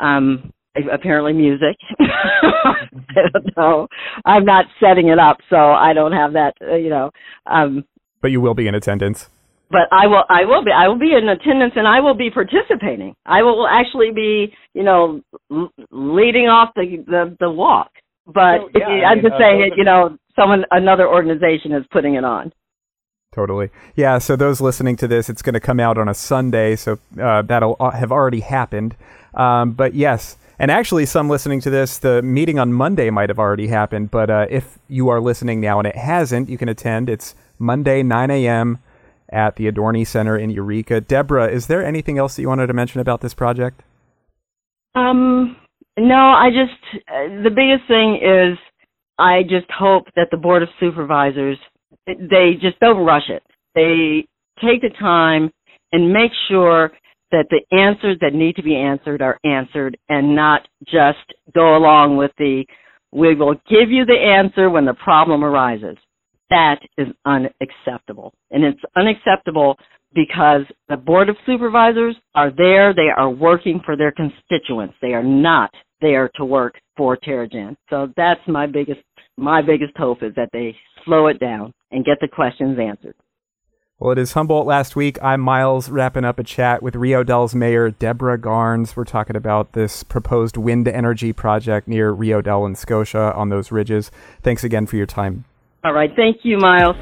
um, 0.01 0.53
apparently 0.93 1.33
music. 1.33 1.77
I 2.01 2.89
don't 3.33 3.57
know. 3.57 3.89
I'm 4.25 4.45
not 4.45 4.67
setting 4.81 5.09
it 5.09 5.19
up, 5.19 5.39
so 5.51 5.57
I 5.57 5.93
don't 5.93 6.13
have 6.13 6.33
that. 6.35 6.55
Uh, 6.61 6.77
you 6.77 6.91
know. 6.91 7.11
Um, 7.47 7.85
but 8.21 8.31
you 8.31 8.41
will 8.41 8.55
be 8.55 8.67
in 8.67 8.75
attendance. 8.75 9.31
But 9.75 9.89
I 9.91 10.07
will. 10.07 10.23
I 10.29 10.45
will 10.45 10.63
be. 10.63 10.71
I 10.71 10.87
will 10.87 11.01
be 11.01 11.15
in 11.15 11.29
attendance, 11.29 11.73
and 11.75 11.89
I 11.89 11.99
will 11.99 12.15
be 12.15 12.31
participating. 12.31 13.17
I 13.27 13.43
will 13.43 13.67
actually 13.67 14.13
be, 14.15 14.55
you 14.73 14.85
know, 14.85 15.21
leading 15.91 16.47
off 16.47 16.71
the 16.77 17.03
the, 17.05 17.37
the 17.41 17.51
walk. 17.51 17.91
But 18.25 18.61
oh, 18.61 18.71
yeah, 18.73 19.09
I 19.09 19.13
am 19.13 19.21
just 19.21 19.35
uh, 19.35 19.39
saying 19.39 19.63
it. 19.63 19.73
You 19.77 19.83
know, 19.83 20.17
someone, 20.37 20.65
another 20.71 21.09
organization 21.09 21.73
is 21.73 21.85
putting 21.91 22.15
it 22.15 22.23
on. 22.23 22.53
Totally. 23.35 23.71
Yeah. 23.97 24.19
So 24.19 24.37
those 24.37 24.61
listening 24.61 24.95
to 24.99 25.09
this, 25.09 25.29
it's 25.29 25.43
going 25.43 25.55
to 25.55 25.61
come 25.61 25.81
out 25.81 25.99
on 25.99 26.09
a 26.09 26.15
Sunday, 26.15 26.77
so 26.77 27.01
uh, 27.21 27.43
that'll 27.43 27.77
uh, 27.81 27.91
have 27.91 28.13
already 28.13 28.41
happened. 28.41 28.95
Um, 29.35 29.73
but 29.73 29.95
yes, 29.95 30.37
and 30.57 30.71
actually, 30.71 31.05
some 31.07 31.29
listening 31.29 31.61
to 31.63 31.71
this, 31.71 31.99
the 31.99 32.23
meeting 32.23 32.61
on 32.61 32.73
Monday 32.73 33.11
might 33.11 33.29
have 33.29 33.41
already 33.41 33.67
happened. 33.67 34.13
But 34.13 34.31
uh, 34.31 34.47
if 34.49 34.79
you 34.87 35.09
are 35.09 35.21
listening 35.21 35.61
now 35.61 35.81
and 35.81 35.89
it 35.89 35.97
hasn't, 35.97 36.49
you 36.49 36.59
can 36.59 36.69
attend. 36.69 37.11
It's 37.11 37.35
Monday, 37.59 38.05
9 38.05 38.31
a.m. 38.31 38.79
at 39.35 39.57
the 39.57 39.67
Adorni 39.67 40.07
Center 40.07 40.39
in 40.39 40.51
Eureka. 40.51 41.01
Debra, 41.01 41.49
is 41.49 41.67
there 41.67 41.85
anything 41.85 42.19
else 42.19 42.37
that 42.37 42.43
you 42.43 42.49
wanted 42.49 42.69
to 42.69 42.73
mention 42.73 43.01
about 43.01 43.21
this 43.21 43.35
project? 43.35 43.83
Um, 44.95 45.57
no, 45.99 46.15
I 46.15 46.51
just, 46.51 47.05
uh, 47.09 47.43
the 47.43 47.51
biggest 47.51 47.89
thing 47.89 48.21
is 48.23 48.59
I 49.19 49.43
just 49.43 49.71
hope 49.71 50.05
that 50.17 50.29
the 50.31 50.37
Board 50.37 50.63
of 50.63 50.69
Supervisors, 50.79 51.59
they 52.07 52.53
just 52.61 52.79
don't 52.81 53.05
rush 53.05 53.29
it. 53.29 53.43
They 53.75 54.27
take 54.63 54.83
the 54.83 54.91
time 54.99 55.51
and 55.93 56.13
make 56.13 56.31
sure 56.49 56.91
that 57.33 57.47
the 57.51 57.77
answers 57.77 58.17
that 58.21 58.33
need 58.33 58.55
to 58.57 58.63
be 58.63 58.77
answered 58.77 59.21
are 59.21 59.39
answered 59.45 59.97
and 60.09 60.37
not 60.37 60.63
just 60.85 61.35
go 61.53 61.77
along 61.77 62.17
with 62.17 62.31
the 62.39 62.65
we 63.13 63.37
will 63.37 63.55
give 63.69 63.91
you 63.91 64.05
the 64.05 64.13
answer 64.13 64.69
when 64.69 64.85
the 64.85 64.95
problem 64.95 65.45
arises. 65.45 65.97
That 66.55 66.79
is 66.97 67.09
unacceptable. 67.27 68.33
And 68.53 68.63
it's 68.63 68.81
unacceptable 68.95 69.77
because 70.15 70.63
the 70.89 70.97
Board 70.97 71.29
of 71.29 71.37
Supervisors 71.45 72.15
are 72.37 72.53
there, 72.57 72.95
they 72.95 73.09
are 73.15 73.29
working 73.29 73.81
for 73.85 73.97
their 73.97 74.13
constituents. 74.13 74.95
They 75.03 75.15
are 75.15 75.25
not 75.25 75.71
there 76.01 76.31
to 76.37 76.45
work 76.45 76.75
for 76.97 77.17
Terra-Gen. 77.17 77.77
So 77.91 78.13
that's 78.17 78.41
my 78.47 78.67
biggest 78.67 79.01
my 79.37 79.63
biggest 79.63 79.97
hope 79.97 80.23
is 80.23 80.33
that 80.37 80.51
they 80.53 80.77
slow 81.05 81.27
it 81.27 81.41
down 81.41 81.75
and 81.91 82.05
get 82.05 82.19
the 82.21 82.29
questions 82.29 82.79
answered. 82.79 83.17
Well, 83.99 84.13
it 84.13 84.19
is 84.19 84.33
Humboldt 84.35 84.67
last 84.67 84.95
week. 84.95 85.19
I'm 85.23 85.41
Miles, 85.41 85.89
wrapping 85.89 86.25
up 86.25 86.39
a 86.39 86.45
chat 86.45 86.85
with 86.85 86.95
Rio 86.95 87.25
Dell's 87.25 87.55
mayor, 87.55 87.91
Debra 87.91 88.39
Garnes. 88.39 88.95
We're 88.95 89.05
talking 89.05 89.35
about 89.35 89.73
this 89.73 90.05
proposed 90.05 90.57
wind 90.57 90.87
energy 90.87 91.33
project 91.33 91.89
near 91.89 92.13
Rio 92.13 92.41
Dell 92.41 92.65
and 92.65 92.79
Scotia 92.79 93.33
on 93.35 93.49
those 93.49 93.73
ridges. 93.73 94.13
Thanks 94.43 94.63
again 94.63 94.87
for 94.87 94.97
your 94.97 95.07
time. 95.07 95.47
All 95.85 95.93
right. 95.93 96.11
Thank 96.17 96.39
you, 96.45 96.59
Miles. 96.59 96.97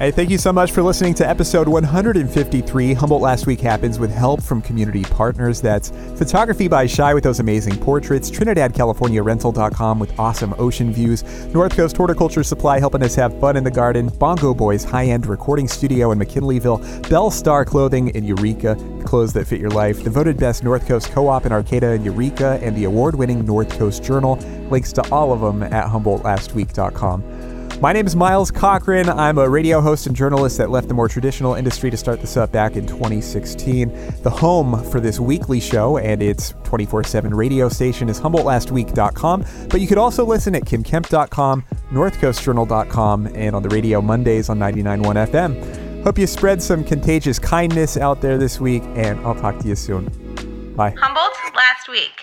Hey, 0.00 0.10
thank 0.10 0.30
you 0.30 0.38
so 0.38 0.50
much 0.50 0.72
for 0.72 0.82
listening 0.82 1.12
to 1.16 1.28
episode 1.28 1.68
153. 1.68 2.94
Humboldt 2.94 3.20
Last 3.20 3.46
Week 3.46 3.60
happens 3.60 3.98
with 3.98 4.10
help 4.10 4.42
from 4.42 4.62
community 4.62 5.02
partners. 5.02 5.60
That's 5.60 5.90
photography 6.16 6.68
by 6.68 6.86
Shy 6.86 7.12
with 7.12 7.22
those 7.22 7.38
amazing 7.38 7.76
portraits, 7.76 8.30
Trinidad, 8.30 8.72
California 8.72 9.22
rental.com 9.22 9.98
with 9.98 10.18
awesome 10.18 10.54
ocean 10.56 10.90
views, 10.90 11.22
North 11.52 11.76
Coast 11.76 11.98
Horticulture 11.98 12.42
Supply 12.42 12.78
helping 12.78 13.02
us 13.02 13.14
have 13.14 13.38
fun 13.40 13.58
in 13.58 13.62
the 13.62 13.70
garden, 13.70 14.08
Bongo 14.08 14.54
Boys 14.54 14.84
high 14.84 15.04
end 15.04 15.26
recording 15.26 15.68
studio 15.68 16.12
in 16.12 16.18
McKinleyville, 16.18 17.06
Belle 17.10 17.30
Starr 17.30 17.66
Clothing 17.66 18.08
in 18.14 18.24
Eureka, 18.24 18.76
clothes 19.04 19.34
that 19.34 19.46
fit 19.46 19.60
your 19.60 19.68
life, 19.68 20.02
the 20.02 20.08
voted 20.08 20.38
best 20.38 20.64
North 20.64 20.88
Coast 20.88 21.10
Co 21.10 21.28
op 21.28 21.44
in 21.44 21.52
Arcata 21.52 21.90
in 21.92 22.02
Eureka, 22.02 22.58
and 22.62 22.74
the 22.74 22.84
award 22.84 23.16
winning 23.16 23.44
North 23.44 23.68
Coast 23.78 24.02
Journal. 24.02 24.36
Links 24.70 24.94
to 24.94 25.06
all 25.12 25.30
of 25.30 25.42
them 25.42 25.62
at 25.62 25.84
HumboldtLastWeek.com. 25.84 27.39
My 27.80 27.94
name 27.94 28.06
is 28.06 28.14
Miles 28.14 28.50
Cochran. 28.50 29.08
I'm 29.08 29.38
a 29.38 29.48
radio 29.48 29.80
host 29.80 30.06
and 30.06 30.14
journalist 30.14 30.58
that 30.58 30.68
left 30.68 30.88
the 30.88 30.92
more 30.92 31.08
traditional 31.08 31.54
industry 31.54 31.90
to 31.90 31.96
start 31.96 32.20
this 32.20 32.36
up 32.36 32.52
back 32.52 32.76
in 32.76 32.86
2016. 32.86 33.88
The 34.22 34.28
home 34.28 34.84
for 34.90 35.00
this 35.00 35.18
weekly 35.18 35.60
show 35.60 35.96
and 35.96 36.22
its 36.22 36.52
24 36.64 37.04
7 37.04 37.34
radio 37.34 37.70
station 37.70 38.10
is 38.10 38.20
HumboldtLastWeek.com, 38.20 39.46
but 39.70 39.80
you 39.80 39.86
could 39.86 39.96
also 39.96 40.26
listen 40.26 40.54
at 40.54 40.64
KymKemp.com, 40.64 41.64
NorthCoastJournal.com, 41.90 43.28
and 43.34 43.56
on 43.56 43.62
the 43.62 43.70
radio 43.70 44.02
Mondays 44.02 44.50
on 44.50 44.58
99.1 44.58 45.30
FM. 45.30 46.02
Hope 46.04 46.18
you 46.18 46.26
spread 46.26 46.62
some 46.62 46.84
contagious 46.84 47.38
kindness 47.38 47.96
out 47.96 48.20
there 48.20 48.36
this 48.36 48.60
week, 48.60 48.82
and 48.94 49.18
I'll 49.20 49.34
talk 49.34 49.58
to 49.58 49.66
you 49.66 49.74
soon. 49.74 50.74
Bye. 50.76 50.94
Humboldt 50.98 51.32
last 51.54 51.88
week. 51.88 52.20